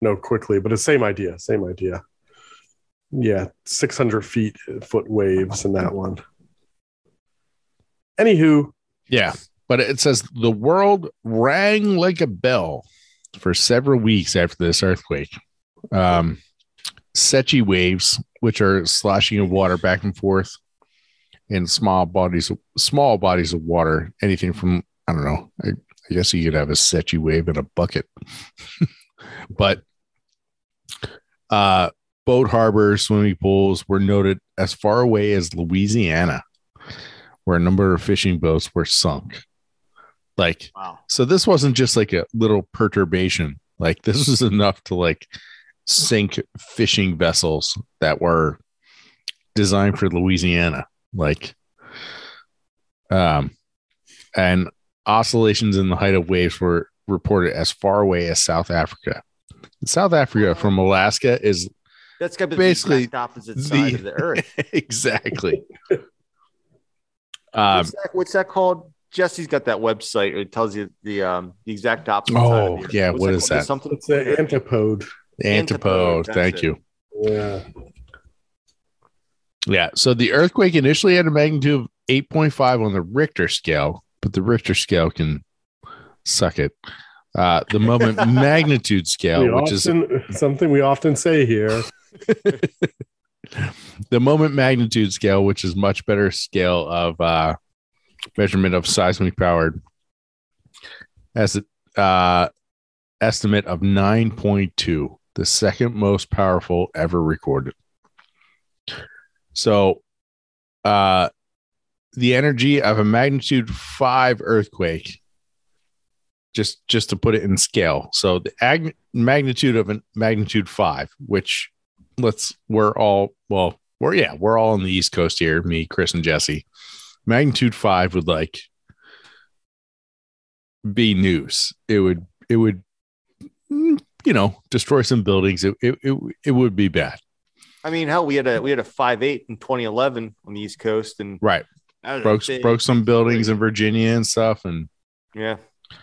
[0.00, 1.38] know quickly, but it's same idea.
[1.38, 2.02] Same idea.
[3.12, 6.18] Yeah, six hundred feet foot waves in that one.
[8.18, 8.72] Anywho,
[9.08, 9.32] Yeah,
[9.68, 12.84] but it says the world rang like a bell
[13.38, 15.30] for several weeks after this earthquake.
[15.92, 16.38] Um,
[17.16, 20.52] seiche waves, which are sloshing of water back and forth
[21.48, 25.50] in small bodies, small bodies of water, anything from I don't know.
[25.64, 28.06] I, I guess you could have a seiche wave in a bucket,
[29.50, 29.82] but
[31.50, 31.90] uh,
[32.30, 36.44] boat harbors, swimming pools were noted as far away as Louisiana
[37.44, 39.42] where a number of fishing boats were sunk.
[40.36, 41.00] Like, Wow.
[41.08, 43.58] so this wasn't just like a little perturbation.
[43.80, 45.26] Like, this was enough to like
[45.88, 48.60] sink fishing vessels that were
[49.56, 50.86] designed for Louisiana.
[51.12, 51.56] Like,
[53.10, 53.50] um,
[54.36, 54.68] and
[55.04, 59.20] oscillations in the height of waves were reported as far away as South Africa.
[59.84, 61.68] South Africa from Alaska is
[62.20, 64.54] That's got to be Basically, the exact opposite side the- of the earth.
[64.72, 65.62] exactly.
[67.52, 68.92] Um, what's, that, what's that called?
[69.10, 70.36] Jesse's got that website.
[70.36, 72.36] It tells you the um the exact opposite.
[72.36, 73.42] side Oh, of the yeah, What's what called?
[73.60, 73.64] that?
[73.66, 73.92] Something.
[73.94, 75.04] it's the antipode.
[75.44, 76.26] antipode.
[76.26, 76.62] that's Thank it.
[76.62, 76.76] you.
[77.22, 77.64] Yeah,
[79.66, 79.90] Yeah.
[79.96, 84.42] So the earthquake initially had a magnitude of 8.5 on the Richter scale, but the
[84.42, 85.42] Richter scale can
[86.24, 86.72] suck it.
[87.34, 89.88] Uh, the moment magnitude we scale, which is
[90.30, 91.82] something we often say here.
[94.10, 97.54] the moment magnitude scale, which is much better scale of uh,
[98.36, 99.74] measurement of seismic power,
[101.34, 101.64] as an
[101.96, 102.48] uh,
[103.20, 107.74] estimate of 9.2, the second most powerful ever recorded.
[109.52, 110.02] So,
[110.84, 111.28] uh,
[112.14, 115.19] the energy of a magnitude five earthquake,
[116.54, 118.10] just just to put it in scale.
[118.12, 121.70] So the ag- magnitude of a magnitude five, which
[122.18, 125.62] let's we're all well, we're yeah, we're all on the East Coast here.
[125.62, 126.66] Me, Chris, and Jesse.
[127.26, 128.60] Magnitude five would like
[130.92, 131.72] be news.
[131.88, 132.82] It would it would
[133.70, 135.64] mm, you know destroy some buildings.
[135.64, 137.18] It it it, it would be bad.
[137.82, 140.60] I mean, hell, we had a we had a five eight in 2011 on the
[140.60, 141.64] East Coast, and Right.
[142.02, 142.22] that was a
[142.58, 144.88] Broke broke some buildings in Virginia and stuff and
[145.34, 145.56] Yeah,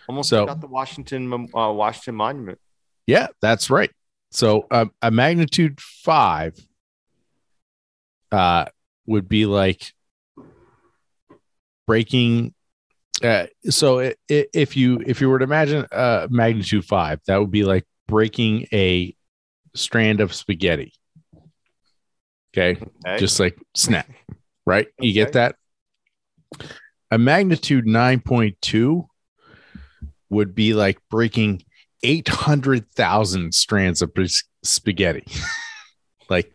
[0.08, 2.60] almost So- got the Washington uh, Washington Monument.
[3.06, 3.92] Yeah, that's right.
[4.32, 6.54] So um, a magnitude five
[8.32, 8.66] uh,
[9.06, 9.94] would be like
[11.88, 12.54] breaking.
[13.24, 17.38] Uh, so i i if you if you were to imagine uh, magnitude five, that
[17.38, 19.16] would be like breaking a
[19.76, 20.94] strand of spaghetti.
[22.54, 23.18] Okay, Okay?
[23.20, 24.10] just like snap,
[24.66, 24.88] right?
[25.00, 25.56] You get that?
[27.12, 29.08] A magnitude 9.2
[30.30, 31.64] would be like breaking
[32.04, 34.12] 800,000 strands of
[34.64, 35.26] spaghetti.
[36.30, 36.54] like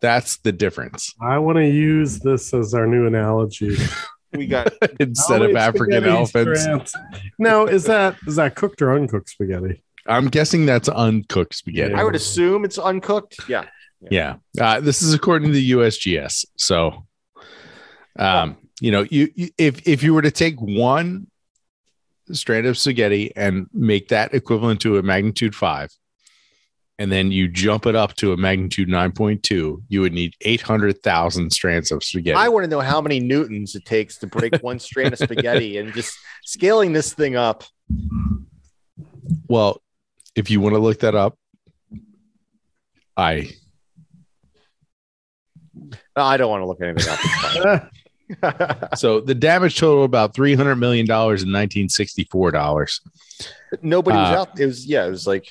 [0.00, 3.76] that's the difference I want to use this as our new analogy.
[4.32, 6.62] we got instead of African spaghetti elephants.
[6.62, 6.94] strands?
[7.38, 9.82] Now, is that is that cooked or uncooked spaghetti?
[10.06, 11.94] I'm guessing that's uncooked spaghetti.
[11.94, 13.48] I would assume it's uncooked.
[13.48, 13.66] Yeah.
[14.10, 14.36] Yeah.
[14.58, 16.46] Uh, this is according to the USGS.
[16.56, 17.06] So,
[18.18, 21.26] um, you know, you, you if if you were to take one
[22.32, 25.90] strand of spaghetti and make that equivalent to a magnitude five,
[26.98, 30.34] and then you jump it up to a magnitude nine point two, you would need
[30.42, 32.36] eight hundred thousand strands of spaghetti.
[32.36, 35.78] I want to know how many newtons it takes to break one strand of spaghetti
[35.78, 37.64] and just scaling this thing up.
[39.48, 39.80] well,
[40.34, 41.36] if you want to look that up,
[43.16, 43.50] I
[46.16, 47.08] No, I don't want to look anything
[47.64, 47.90] up.
[48.96, 53.00] So the damage total about three hundred million dollars in nineteen sixty four dollars.
[53.82, 54.60] Nobody was Uh, out.
[54.60, 55.06] It was yeah.
[55.06, 55.46] It was like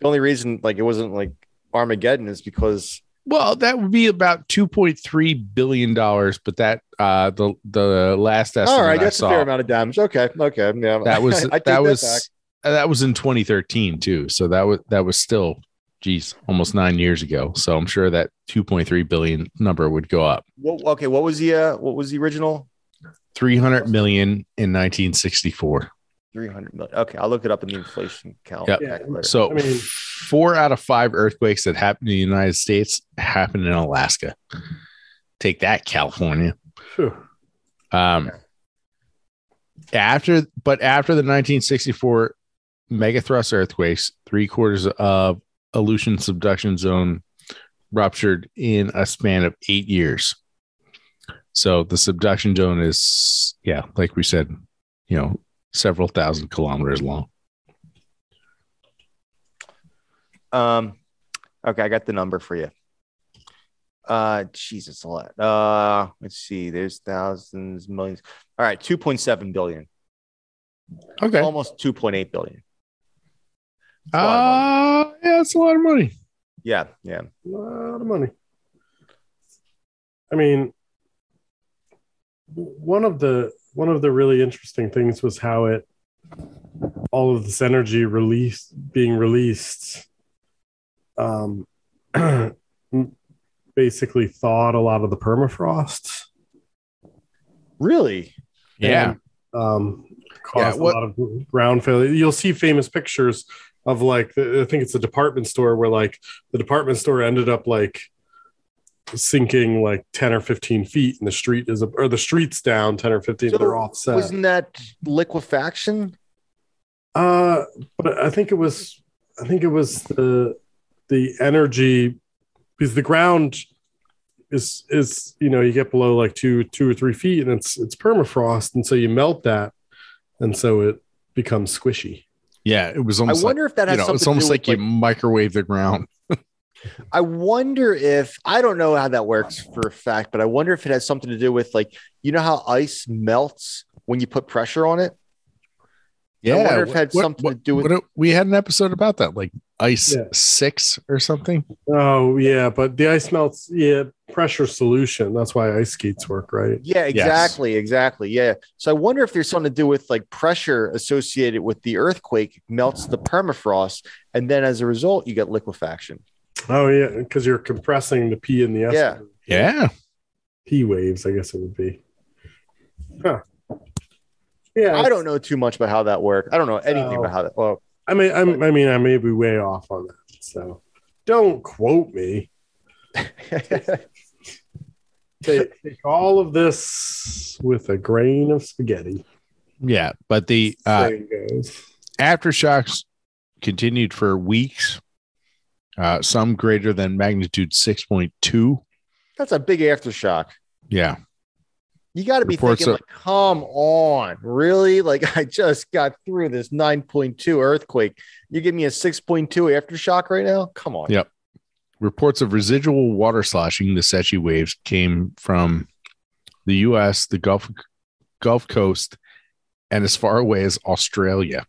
[0.00, 1.32] the only reason like it wasn't like
[1.74, 6.80] Armageddon is because Well, that would be about two point three billion dollars, but that
[6.98, 9.98] uh the the last estimate all right, I that's a fair amount of damage.
[9.98, 11.00] Okay, okay, yeah.
[11.04, 12.72] that was I take that was back.
[12.72, 14.28] that was in twenty thirteen too.
[14.28, 15.60] So that was that was still,
[16.00, 17.52] geez, almost nine years ago.
[17.54, 20.44] So I'm sure that two point three billion number would go up.
[20.60, 22.68] Well, okay, what was the uh, what was the original?
[23.34, 25.90] Three hundred million in nineteen sixty four.
[26.32, 26.94] Three hundred million.
[26.94, 28.68] Okay, I'll look it up in the inflation count.
[28.68, 28.80] Yep.
[28.80, 29.22] calculator.
[29.22, 33.66] So I mean- four out of five earthquakes that happen in the United States happened
[33.66, 34.34] in Alaska.
[35.38, 36.54] Take that, California.
[36.94, 37.14] Phew.
[37.92, 38.30] Um,
[39.92, 42.34] after, but after the 1964
[42.90, 45.40] megathrust earthquakes, three quarters of
[45.76, 47.22] Aleutian subduction zone
[47.92, 50.34] ruptured in a span of eight years.
[51.52, 54.54] So the subduction zone is, yeah, like we said,
[55.06, 55.40] you know,
[55.72, 57.26] several thousand kilometers long.
[60.52, 60.94] Um,
[61.66, 62.70] okay, I got the number for you.
[64.06, 65.38] Uh, Jesus, a lot.
[65.38, 66.70] Uh, let's see.
[66.70, 68.22] There's thousands, millions.
[68.58, 69.88] All right, two point seven billion,
[71.22, 71.40] Okay.
[71.40, 72.62] almost two point eight billion.
[74.06, 75.05] It's a lot of money.
[75.05, 75.05] Uh,
[75.36, 76.12] yeah, it's a lot of money.
[76.64, 77.20] yeah, yeah.
[77.44, 78.28] A lot of money.
[80.32, 80.72] I mean,
[82.54, 85.86] one of the one of the really interesting things was how it
[87.10, 90.06] all of this energy released being released
[91.18, 91.66] um
[93.74, 96.22] basically thawed a lot of the permafrost
[97.78, 98.34] Really?
[98.78, 99.10] Yeah.
[99.10, 99.20] and,
[99.62, 100.04] um
[100.42, 103.44] caused Yeah, what- a lot of ground failure you'll see famous pictures
[103.86, 106.18] of like the, i think it's a department store where like
[106.52, 108.00] the department store ended up like
[109.14, 113.12] sinking like 10 or 15 feet and the street is or the streets down 10
[113.12, 116.16] or 15 So they're offset Wasn't that liquefaction?
[117.14, 117.62] uh
[117.96, 119.00] but i think it was
[119.40, 120.56] i think it was the
[121.08, 122.16] the energy
[122.76, 123.56] because the ground
[124.50, 127.78] is is you know you get below like two two or three feet and it's
[127.78, 129.72] it's permafrost and so you melt that
[130.40, 131.02] and so it
[131.34, 132.25] becomes squishy
[132.66, 132.88] Yeah.
[132.88, 134.66] It was I almost like, wonder if that you has know, something it's almost like,
[134.66, 136.06] with, you microwave the ground.
[137.12, 140.72] I wonder if I don't know how that works for a fact, but I wonder
[140.72, 144.26] if it has something to do with like you know how ice melts when you
[144.26, 145.12] put pressure on it.
[146.54, 149.16] I wonder if it had something to do with- what- we had an episode about
[149.18, 150.24] that, like ice Yeah.
[150.32, 151.64] six or something.
[151.88, 156.80] oh yeah but the ice melts yeah pressure solution that's why ice skates work right
[156.82, 158.30] Yeah, exactly, exactly.
[158.30, 158.54] Yeah.
[158.78, 162.62] So I wonder if there's something to do with like pressure associated with the earthquake
[162.68, 166.20] melts the permafrost, and then as a result, you get liquefaction.
[166.68, 169.18] oh yeah because you're compressing the p and the s Yeah.
[169.46, 169.88] Yeah.
[170.66, 172.00] P waves, I guess it would be.
[173.22, 173.40] Huh.
[174.76, 176.50] Yeah, I don't know too much about how that works.
[176.52, 177.20] I don't know anything Oh.
[177.20, 177.56] about how that.
[177.56, 180.14] Well, I mean, I'm, I mean, I may be way off on that.
[180.40, 180.82] So
[181.24, 182.50] don't quote me.
[185.42, 189.24] Take, take all of this with a grain of spaghetti.
[189.80, 191.10] Yeah, but the uh,
[192.18, 193.04] aftershocks
[193.60, 194.98] continued for weeks.
[195.98, 198.82] Uh, some greater than magnitude six point two.
[199.38, 200.46] that's a big aftershock.
[200.88, 201.16] Yeah,
[202.16, 205.02] You got to be thinking, of- like, come on, really?
[205.02, 208.18] Like, I just got through this 9.2 earthquake.
[208.48, 210.70] You give me a 6.2 aftershock right now?
[210.74, 211.10] Come on.
[211.10, 211.28] Yep.
[212.00, 215.88] reports of residual water sloshing, the seiche waves, came from
[216.64, 217.70] the U.S., the Gulf
[218.40, 219.18] Gulf Coast,
[219.90, 221.66] and as far away as Australia.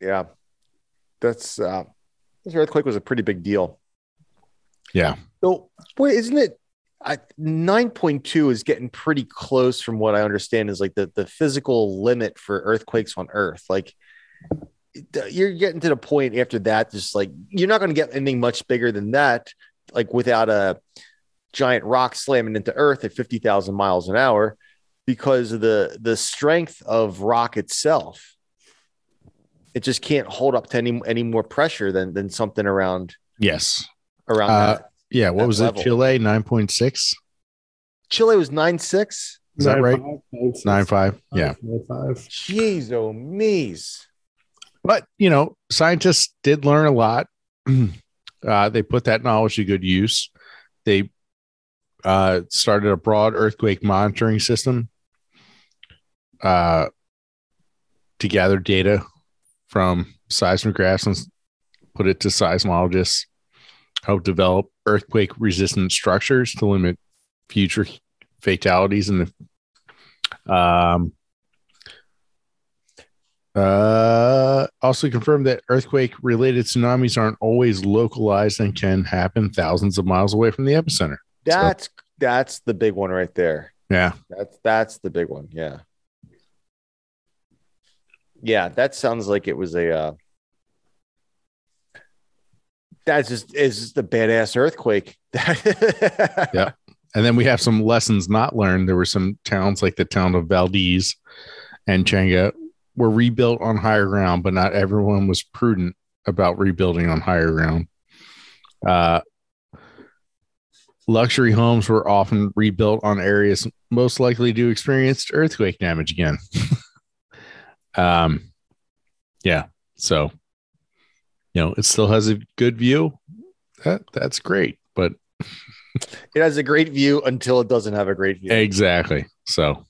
[0.00, 0.24] Yeah.
[1.20, 1.82] That's, uh,
[2.44, 3.80] this earthquake was a pretty big deal.
[4.94, 5.16] Yeah.
[5.40, 6.60] So, wait, isn't it?
[7.06, 12.02] I, 9.2 is getting pretty close from what I understand is like the, the physical
[12.02, 13.64] limit for earthquakes on Earth.
[13.68, 13.94] Like,
[15.30, 18.40] you're getting to the point after that, just like you're not going to get anything
[18.40, 19.48] much bigger than that,
[19.92, 20.80] like without a
[21.52, 24.56] giant rock slamming into Earth at 50,000 miles an hour
[25.06, 28.34] because of the, the strength of rock itself.
[29.74, 33.86] It just can't hold up to any, any more pressure than, than something around, Yes.
[34.28, 34.90] around Uh, that.
[35.16, 35.30] Yeah.
[35.30, 35.80] What was level.
[35.80, 35.84] it?
[35.84, 37.14] Chile nine point six.
[38.10, 39.40] Chile was nine six.
[39.56, 39.96] Is that right?
[39.96, 41.22] five, nine, six, Nine five.
[41.32, 41.54] Yeah.
[41.62, 42.16] nine, five.
[42.28, 44.06] Jeez, oh me's.
[44.84, 47.28] But you know, scientists did learn a lot.
[48.46, 50.30] uh, they put that knowledge to good use.
[50.84, 51.10] They
[52.04, 54.90] uh, started a broad earthquake monitoring system
[56.42, 56.86] uh,
[58.18, 59.02] to gather data
[59.68, 61.16] from seismographs and
[61.94, 63.24] put it to seismologists.
[64.04, 66.98] Help develop earthquake resistant structures to limit
[67.48, 67.86] future
[68.40, 69.18] fatalities in
[70.46, 71.12] the um,
[73.56, 80.04] uh, also confirmed that earthquake related tsunamis aren't always localized and can happen thousands of
[80.04, 81.16] miles away from the epicenter.
[81.44, 81.88] That's
[82.18, 83.72] that's the big one right there.
[83.88, 84.12] Yeah.
[84.28, 85.48] That's that's the big one.
[85.50, 85.78] Yeah.
[88.42, 90.12] Yeah, that sounds like it was a uh
[93.06, 95.16] that's just is a badass earthquake.
[96.54, 96.72] Yeah.
[97.14, 98.86] And then we have some lessons not learned.
[98.86, 101.16] There were some towns like the town of Valdez
[101.86, 102.52] and Changa
[102.94, 105.96] were rebuilt on higher ground, but not everyone was prudent
[106.26, 107.88] about rebuilding on higher ground.
[108.86, 109.20] Uh,
[111.08, 116.36] luxury homes were often rebuilt on areas most likely to experience earthquake damage again.
[117.94, 118.52] um,
[119.42, 119.66] yeah.
[119.94, 120.32] So,
[121.56, 123.18] you know, it still has a good view.
[123.82, 124.78] That, that's great.
[124.94, 125.12] But
[126.34, 128.52] It has a great view until it doesn't have a great view.
[128.52, 129.24] Exactly.
[129.46, 129.86] So,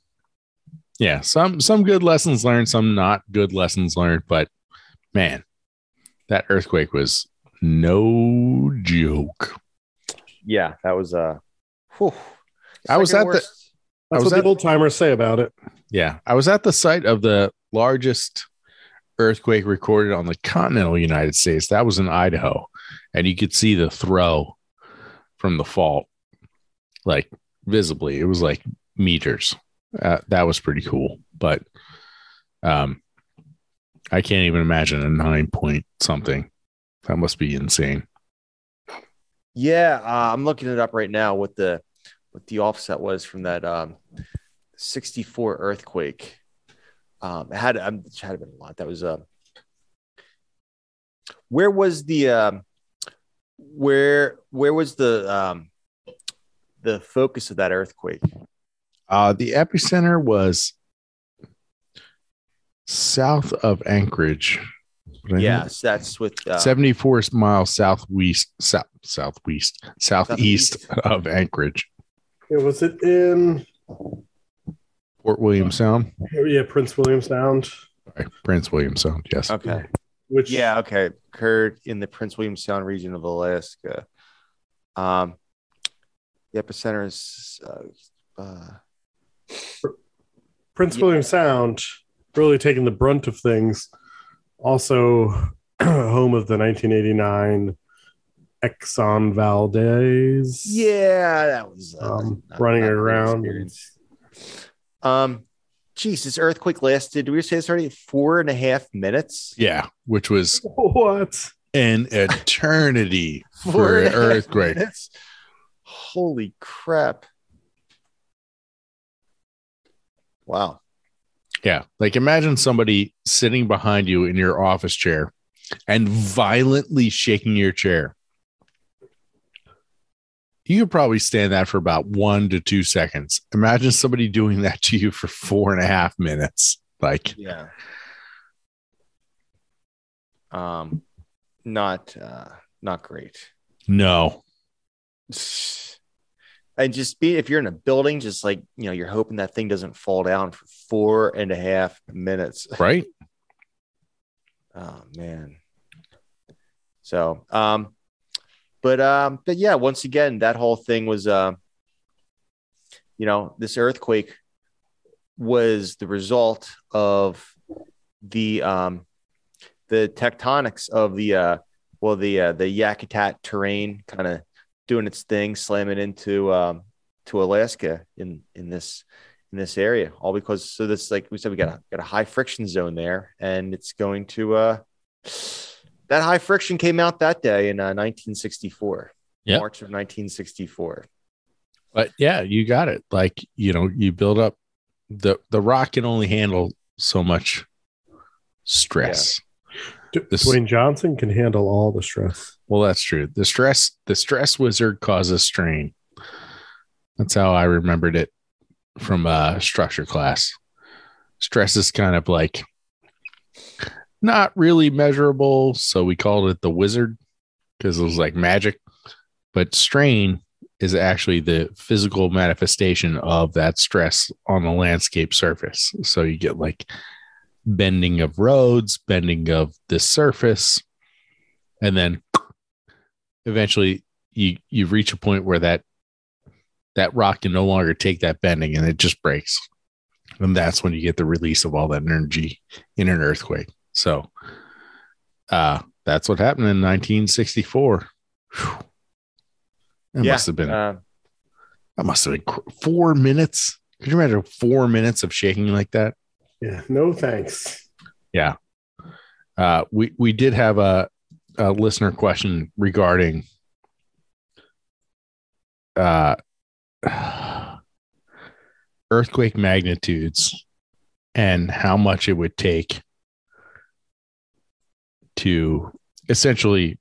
[1.01, 4.47] yeah, some some good lessons learned, some not good lessons learned, but
[5.13, 5.43] man,
[6.29, 7.27] that earthquake was
[7.61, 9.57] no joke.
[10.45, 11.39] Yeah, that was uh
[11.99, 12.13] whew.
[12.89, 13.73] I was Second at the- worst.
[14.13, 15.53] I was what at- the old timers say about it.
[15.91, 18.47] Yeah, I was at the site of the largest
[19.19, 21.69] earthquake recorded on the continental United States.
[21.69, 22.69] That was in Idaho,
[23.15, 24.57] and you could see the throw
[25.39, 26.07] from the fault,
[27.05, 27.31] like
[27.65, 28.21] visibly.
[28.21, 28.63] It was like
[28.97, 29.55] meters.
[30.01, 31.63] Uh, that was pretty cool, but
[32.63, 33.03] um,
[34.11, 36.51] I can't even imagine a nine point something.
[37.05, 38.07] That must be insane.
[39.55, 41.35] Yeah, uh, I'm looking it up right now.
[41.35, 41.81] What the
[42.33, 43.97] what the offset was from that um,
[44.77, 46.37] 64 earthquake.
[47.21, 48.77] Um, it had um, it had been a lot.
[48.77, 49.19] That was uh,
[51.49, 52.63] where was the um,
[53.59, 55.71] where where was the um,
[56.83, 58.23] the focus of that earthquake?
[59.09, 60.75] Uh, the epicenter was
[62.87, 64.61] south of Anchorage.
[65.23, 70.91] What I Yes, that's with uh, 74 miles southwest, south, southwest, southeast Southeast.
[71.05, 71.89] of Anchorage,
[72.51, 73.67] Yeah, was it in
[75.27, 77.65] Port William Sound, yeah Prince William Sound?
[78.15, 79.27] Sorry, Prince William Sound.
[79.33, 79.51] Yes.
[79.51, 79.85] Okay.
[80.29, 81.11] Which Yeah, okay.
[81.35, 84.07] Occurred in the Prince William Sound region of Alaska.
[84.95, 85.35] Um,
[86.53, 89.91] the epicenter is uh, uh,
[90.77, 91.05] Prince Yeah.
[91.05, 91.81] William Sound
[92.37, 93.89] really taking the brunt of things.
[94.59, 95.29] Also,
[95.83, 97.77] home of the 1989
[98.65, 100.65] Exxon Valdez.
[100.67, 103.71] yeah, that was uh, Um, not- running not a great around.
[105.07, 105.45] Um,
[105.95, 107.27] geez, this earthquake lasted.
[107.27, 109.55] Did we say it already four and a half minutes?
[109.57, 111.51] Yeah, which was What?
[111.75, 114.79] an eternity for an earthquake.
[115.83, 117.27] Holy crap.
[120.45, 120.81] Wow.
[121.65, 121.85] Yeah.
[121.99, 125.33] Like imagine somebody sitting behind you in your office chair
[125.89, 128.15] and violently shaking your chair.
[130.67, 133.41] You could probably stand that for about one to two seconds.
[133.55, 136.83] Imagine somebody doing that to you for four and a half minutes.
[137.01, 137.69] Like, Yeah.
[140.51, 141.03] Um
[141.65, 142.49] not uh
[142.83, 143.39] not great.
[143.89, 144.43] no.
[146.79, 149.55] And just be if you're in a building, just like you know, you're hoping that
[149.55, 152.67] thing doesn't fall down for four and a half minutes.
[152.79, 153.07] Right?
[154.75, 155.57] Oh man.
[157.03, 157.96] So um
[158.83, 161.53] but um but yeah, once again, that whole thing was uh
[163.19, 164.35] you know, this earthquake
[165.39, 167.55] was the result of
[168.23, 169.07] the um
[169.89, 171.59] the tectonics of the uh
[172.01, 174.43] well the uh the Yakutat terrane kind of
[174.87, 176.83] doing its thing, slamming into um
[177.27, 179.05] to Alaska in in this
[179.53, 182.05] in this area, all because so this like we said we got a got a
[182.05, 184.79] high friction zone there, and it's going to uh
[186.09, 189.13] that high friction came out that day in uh, 1964,
[189.45, 189.61] Yep.
[189.61, 191.05] March of 1964.
[191.93, 193.05] But yeah, you got it.
[193.11, 194.57] Like, you know, you build up
[195.09, 197.65] the the rock can only handle so much
[198.65, 199.41] stress.
[200.13, 202.57] D- This- Dwayne Johnson can handle all the stress.
[202.69, 203.29] Well, that's true.
[203.33, 205.95] The stress, the stress wizard causes strain.
[207.17, 208.31] That's how I remembered it
[208.99, 210.53] from uh structure class.
[211.39, 212.65] Stress is kind of like
[214.23, 217.19] not really measurable, so we called it the wizard
[217.79, 218.81] because it was like magic.
[219.53, 220.41] But strain
[220.81, 225.95] is actually the physical manifestation of that stress on the landscape surface.
[226.03, 226.85] So you get like
[227.65, 230.83] bending of roads, bending of the surface,
[231.83, 232.23] and then
[233.47, 235.83] eventually you you reach a point where that
[236.95, 239.59] that rock can no longer take that bending and it just breaks
[240.41, 242.61] and that's when you get the release of all that energy
[242.97, 244.31] in an earthquake so
[245.51, 248.07] uh that's what happened in 1964
[248.53, 248.79] Whew.
[250.15, 250.97] that yeah, must have been uh,
[251.97, 252.45] that must have been
[252.83, 256.15] four minutes could you imagine four minutes of shaking like that
[256.61, 256.83] Yeah.
[256.89, 257.89] No thanks.
[258.33, 258.57] Yeah.
[259.57, 261.09] Uh we we did have a,
[261.59, 263.45] a listener question regarding
[265.97, 266.37] uh
[269.11, 270.67] earthquake magnitudes
[271.35, 273.01] and how much it would take
[275.37, 275.93] to
[276.29, 276.99] essentially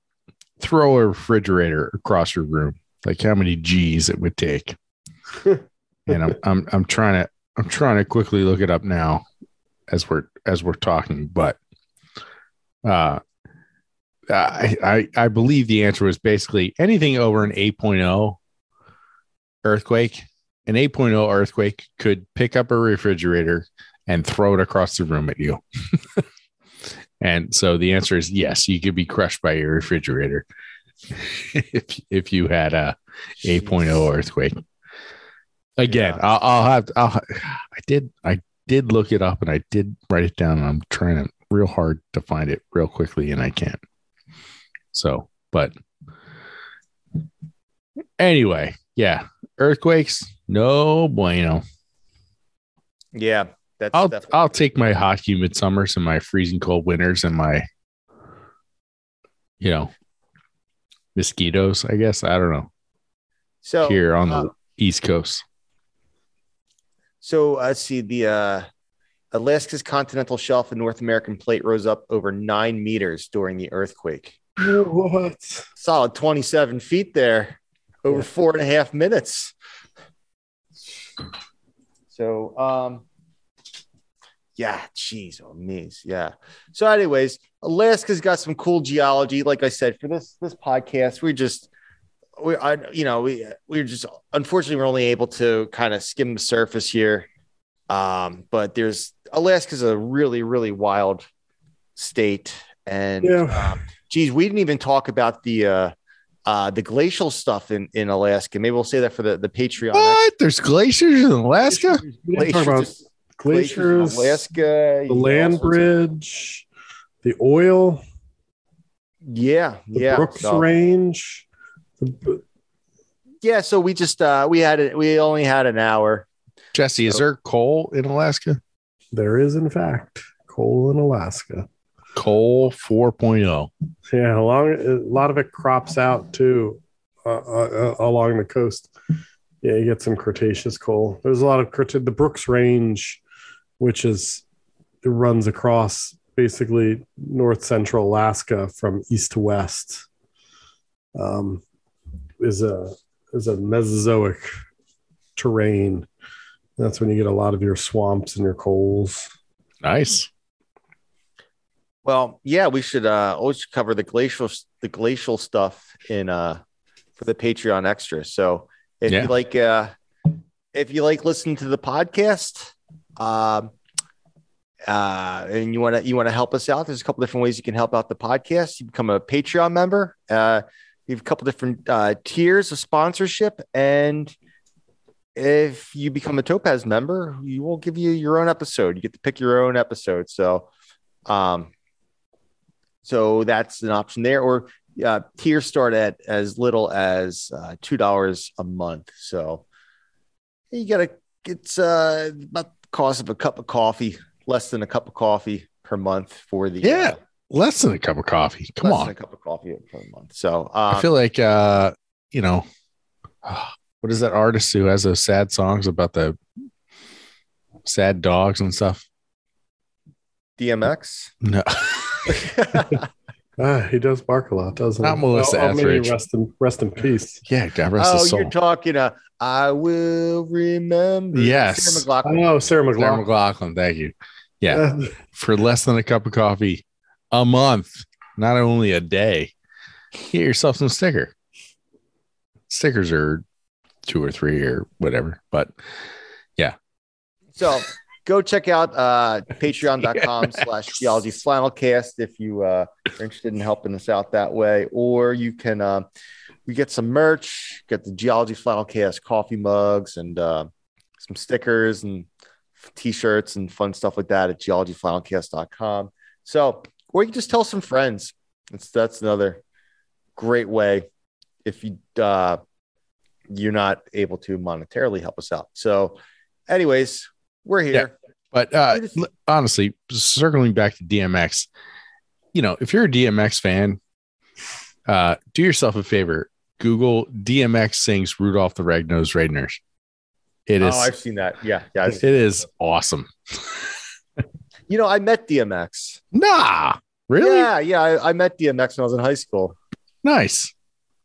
[0.59, 2.75] throw a refrigerator across your room
[3.05, 4.75] like how many g's it would take
[5.45, 5.59] and
[6.07, 9.25] I'm, I'm i'm trying to i'm trying to quickly look it up now
[9.91, 11.57] as we're as we're talking but
[12.87, 13.19] uh
[14.29, 18.37] I, I I believe the answer was basically anything over an 8.0
[19.63, 20.23] earthquake.
[20.67, 23.67] An 8.0 earthquake could pick up a refrigerator
[24.07, 25.59] and throw it across the room at you.
[27.25, 30.45] and so the answer is yes, you could be crushed by your refrigerator
[31.53, 32.95] if if you had a
[33.43, 34.53] 8.0 earthquake.
[35.77, 36.19] Again, Yeah.
[36.27, 40.23] I'll, I'll have I'll, I did I did look it up and I did write
[40.23, 40.57] it down.
[40.59, 43.79] And I'm trying to real hard to find it real quickly and I can't.
[44.91, 45.73] So, but
[48.19, 51.63] anyway, yeah, earthquakes, no bueno.
[53.13, 53.45] yeah,
[53.79, 57.35] that's I'll definitely I'll take my hot humid summers and my freezing cold winters and
[57.35, 57.63] my
[59.59, 59.91] you know
[61.15, 62.23] mosquitoes, I guess.
[62.23, 62.71] I don't know.
[63.61, 65.43] so here on the uh, East Coast.
[67.19, 68.61] So let's see the uh,
[69.31, 74.37] Alaska's continental shelf and North American plate rose up over nine meters during the earthquake.
[74.57, 75.65] What?
[75.75, 77.59] Solid 27 feet there
[78.05, 79.53] over four and a half minutes.
[82.09, 83.05] So, um,
[84.55, 86.31] yeah, jeez, oh, me's, yeah.
[86.71, 89.43] So, anyways, Alaska's got some cool geology.
[89.43, 91.69] Like I said, for this this podcast, we just
[92.41, 96.33] we I you know we we're just unfortunately we're only able to kind of skim
[96.33, 97.27] the surface here.
[97.89, 101.25] Um, but there's Alaska's a really really wild
[101.95, 102.53] state,
[102.85, 103.71] and Yeah.
[103.73, 105.91] um, geez, we didn't even talk about the uh,
[106.45, 108.59] uh, the glacial stuff in in Alaska.
[108.59, 109.93] Maybe we'll say that for the the Patreon.
[109.93, 110.33] What?
[110.39, 111.99] There's glaciers in Alaska?
[112.25, 113.07] We didn't talk about Glaciers,
[113.37, 116.67] glaciers glaciers, Alaska, the land bridge,
[117.23, 118.01] the oil,
[119.25, 121.47] Yeah, the yeah, Brooks so- Range.
[121.99, 122.43] The,
[123.41, 123.61] yeah.
[123.61, 124.97] So we just uh, we had it.
[124.97, 126.27] We only had an hour.
[126.73, 128.61] Jesse, is there coal in Alaska?
[129.11, 131.69] there is, in fact, coal in Alaska.
[132.15, 133.11] Coal oh.
[133.11, 133.69] 4.0.
[134.13, 136.81] Yeah, a, long, a lot of it crops out too
[137.25, 138.89] uh, uh, along the coast.
[139.61, 141.19] Yeah, you get some Cretaceous coal.
[141.23, 143.21] There's a lot of Creta- the Brooks Range,
[143.77, 144.43] which is
[145.03, 150.07] it runs across basically north central Alaska from east to west.
[151.17, 151.63] Um,
[152.39, 152.91] is a
[153.33, 154.37] is a Mesozoic
[155.35, 156.07] terrain.
[156.77, 159.29] That's when you get a lot of your swamps and your coals.
[159.81, 160.29] Nice.
[162.03, 164.49] Well, yeah, we should uh always cover the glacial
[164.81, 166.61] the glacial stuff in uh
[167.15, 168.25] for the Patreon extra.
[168.25, 168.67] So
[169.01, 169.23] if Yeah.
[169.23, 169.89] you like uh
[170.73, 172.73] if you like listening to the podcast,
[173.17, 173.71] um
[174.87, 177.43] uh and you want to you want to help us out, there's a couple different
[177.43, 178.79] ways you can help out the podcast.
[178.79, 180.15] You become a Patreon member.
[180.29, 180.61] Uh
[181.07, 184.35] we have a couple different uh tiers of sponsorship and
[185.35, 188.95] if you become a Topaz member, you will give you your own episode.
[188.95, 190.29] You get to pick your own episode.
[190.29, 190.69] So
[191.25, 191.71] um
[193.05, 194.67] so that's an option there, or
[195.05, 199.11] uh, tiers start at as little as uh, two dollars a month.
[199.15, 199.67] So
[200.71, 201.11] you gotta
[201.45, 204.17] it's uh, about cost of a cup of coffee,
[204.47, 207.15] less than a cup of coffee per month for the Yeah.
[207.15, 207.15] uh,
[207.49, 208.69] Less than a cup of coffee.
[208.75, 209.07] Come less on.
[209.07, 210.33] than a cup of coffee per month.
[210.33, 211.91] So um, I feel like uh,
[212.31, 212.65] you know,
[214.01, 216.37] what is that artist who has those sad songs about the
[217.85, 219.07] sad dogs and stuff?
[220.57, 221.31] DMX.
[221.41, 221.61] No.
[223.59, 225.21] Ah, he does bark a lot, doesn't Not he?
[225.21, 226.09] Melissa Oh, oh, may he Etheridge.
[226.09, 227.39] Rest in rest in peace.
[227.49, 228.41] yeah, God rest oh, his soul.
[228.41, 228.97] you're talking.
[228.97, 231.39] Uh, I will remember.
[231.39, 231.83] Yes.
[231.83, 232.45] Sarah McLachlan.
[232.45, 233.25] Oh, Sarah Sarah McLachlan.
[233.25, 234.13] McLachlan, thank you.
[234.59, 234.99] Yeah.
[235.31, 236.85] For less than a cup of coffee
[237.31, 237.91] a month,
[238.37, 239.51] not only a day,
[240.11, 241.35] get yourself some sticker.
[242.69, 243.43] Stickers are
[244.05, 245.69] two or three or whatever, but
[246.57, 246.75] yeah.
[247.53, 247.79] So
[248.25, 253.95] go check out uh, patreon.com slash geology flannelcast if you uh, are interested in helping
[253.95, 254.87] us out that way.
[254.91, 256.01] Or you can uh,
[256.65, 260.65] we get some merch, get the geology flannelcast coffee mugs and uh,
[261.19, 262.25] some stickers and
[262.95, 266.09] t-shirts and fun stuff like that at geologyflannelcast.com.
[266.43, 268.33] So or you can just tell some friends.
[268.71, 269.63] That's that's another
[270.35, 271.03] great way
[271.63, 272.57] if you uh,
[273.47, 275.69] you're not able to monetarily help us out.
[275.73, 276.17] So
[276.67, 277.29] anyways,
[277.65, 278.17] we're here.
[278.51, 281.67] But uh, just- honestly, circling back to DMX,
[282.53, 283.99] you know, if you're a DMX fan,
[285.07, 286.49] uh, do yourself a favor.
[286.79, 289.81] Google DMX sings Rudolph the Red-Nosed Reindeers.
[290.67, 291.55] It is Oh, I've seen that.
[291.63, 292.05] Yeah, yeah.
[292.05, 292.33] I've it seen
[292.79, 293.27] awesome.
[294.87, 296.21] You know, I met DMX.
[296.31, 296.97] Nah,
[297.27, 298.01] really Yeah, yeah.
[298.01, 299.75] I, I met DMX when I was in high school.
[300.23, 300.73] nice.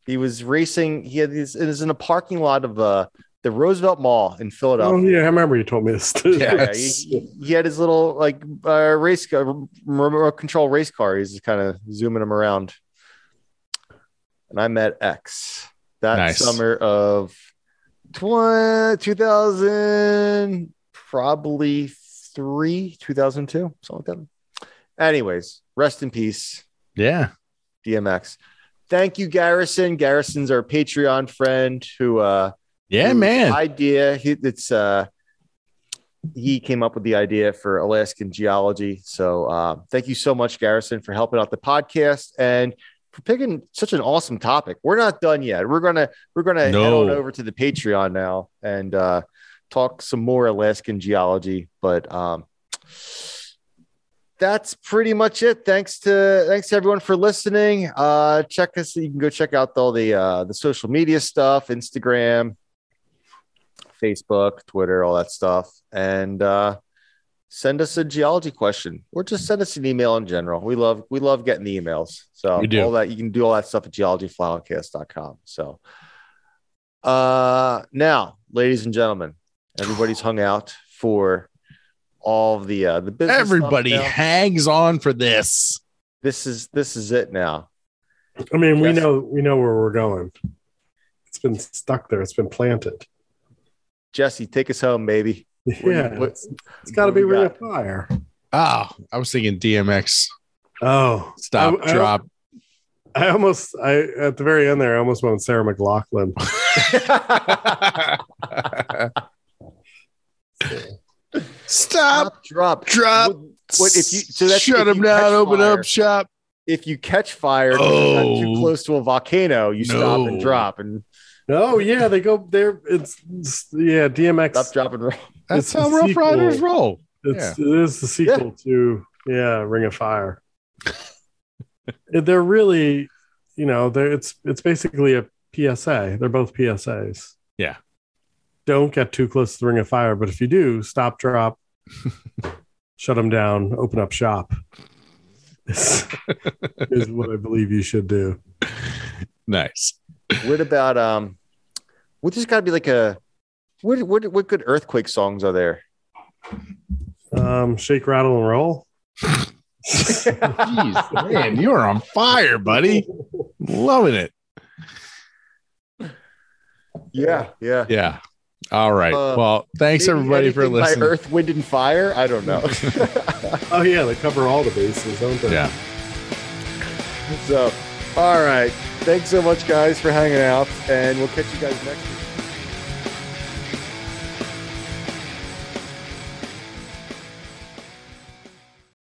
[0.07, 1.05] He was racing.
[1.05, 1.55] He had these.
[1.55, 3.07] It was in a parking lot of uh,
[3.43, 5.11] the Roosevelt Mall in oh, Philadelphia.
[5.13, 6.13] yeah, I remember you told me this.
[6.25, 6.55] Yeah.
[6.55, 9.45] Yeah, he, he had his little like uh, race car,
[9.87, 11.17] remote control race car.
[11.17, 12.75] He's just kind of zooming him around.
[14.51, 15.67] And I met X
[16.01, 16.39] that Nice.
[16.39, 17.35] summer of
[18.13, 21.91] tw- 2000, probably
[22.35, 24.69] three, 2002, something like that.
[25.03, 26.65] Anyways, rest in peace,
[26.95, 27.29] Yeah.
[27.87, 28.37] DMX.
[28.91, 29.97] Thank you, Garrison.
[29.97, 32.51] Garrison's our Patreon friend who uh
[32.91, 33.53] Yeah, man.
[33.53, 35.07] idea he, it's uh
[36.35, 39.01] he came up with the idea for Alaskan geology.
[39.05, 42.75] So uh, thank you so much, Garrison, for helping out the podcast and
[43.13, 44.77] for picking such an awesome topic.
[44.83, 45.69] We're not done yet.
[45.69, 49.23] We're gonna we're gonna head on over to the Patreon now and uh
[49.71, 51.69] talk some more Alaskan geology.
[51.81, 52.45] But um
[54.39, 55.65] that's pretty much it.
[55.65, 57.91] Thanks to thanks to everyone for listening.
[57.95, 58.97] Uh check us.
[58.97, 62.57] You can go check out all the uh the social media stuff, Instagram,
[64.03, 65.71] Facebook, Twitter, all that stuff.
[65.93, 66.79] And uh
[67.53, 70.61] send us a geology question or just send us an email in general.
[70.61, 72.25] We love we love getting the emails.
[72.33, 72.83] So do.
[72.83, 75.39] all that you can do all that stuff at geologyflannelcast.com.
[75.45, 75.81] So
[77.03, 79.35] uh now, ladies and gentlemen,
[79.81, 81.49] everybody's hung out for
[82.21, 84.03] all of the uh the business Everybody now.
[84.03, 85.81] hangs on for this.
[86.23, 87.69] this is this is it now.
[88.55, 90.33] I mean, we know we know where we're going.
[91.27, 92.23] It's been stuck there.
[92.23, 93.07] It's been planted.
[94.13, 95.47] Jesse, take us home, baby.
[95.65, 96.49] What- Yeah, what- it's,
[96.83, 97.53] it's got to what be we Ring got?
[97.53, 98.09] of Fire.
[98.53, 100.27] Oh, I was thinking DMX.
[100.83, 102.27] Oh, Stop, I- I- drop.
[103.13, 106.33] I almost, I at the very end there, I almost went Sarah McLachlan.
[111.67, 112.45] Stop.
[112.45, 113.33] drop, Drop.
[113.33, 113.41] What,
[113.79, 115.79] what if you so that's shut if him you catch down, open fire.
[115.79, 116.27] up shop.
[116.67, 118.55] If you catch fire, and too Oh.
[118.61, 121.03] close to a volcano, you stop and drop and
[121.53, 122.81] Oh yeah, they go there.
[122.89, 124.51] It's, it's- yeah, DMX.
[124.57, 125.13] stop, drop, and roll.
[125.49, 126.23] That's It's how Rough sequel.
[126.23, 127.01] Riders roll.
[127.25, 130.41] It's it is the sequel to yeah, Ring of Fire.
[132.09, 133.09] they're really,
[133.57, 136.17] you know, they're it's it's basically a PSA.
[136.21, 137.35] They're both PSAs.
[137.59, 137.77] Yeah.
[138.67, 141.59] Don't get too close to the Ring of Fire, but if you do, stop, drop,
[142.97, 144.53] shut them down, open up shop.
[145.67, 146.07] Is,
[146.91, 148.41] is what I believe you should do.
[149.47, 149.95] Nice.
[150.45, 151.37] What about um?
[152.21, 153.19] What just got to be like a
[153.83, 154.03] what?
[154.03, 154.27] What?
[154.33, 155.83] What good earthquake songs are there?
[157.37, 158.87] Um, shake, rattle, and roll.
[159.89, 163.07] Jeez, man, you are on fire, buddy.
[163.59, 164.33] Loving it.
[167.13, 167.87] Yeah, yeah.
[167.89, 168.19] Yeah.
[168.71, 169.15] All right.
[169.15, 171.03] Uh, well, thanks everybody for anything by listening.
[171.09, 172.13] Earth, Wind, and Fire.
[172.15, 172.63] I don't know.
[173.73, 175.53] Oh yeah, they cover all the bases, don't they?
[175.53, 175.71] Yeah.
[177.47, 177.73] so,
[178.17, 178.73] all right.
[179.01, 182.20] Thanks so much, guys, for hanging out, and we'll catch you guys next week.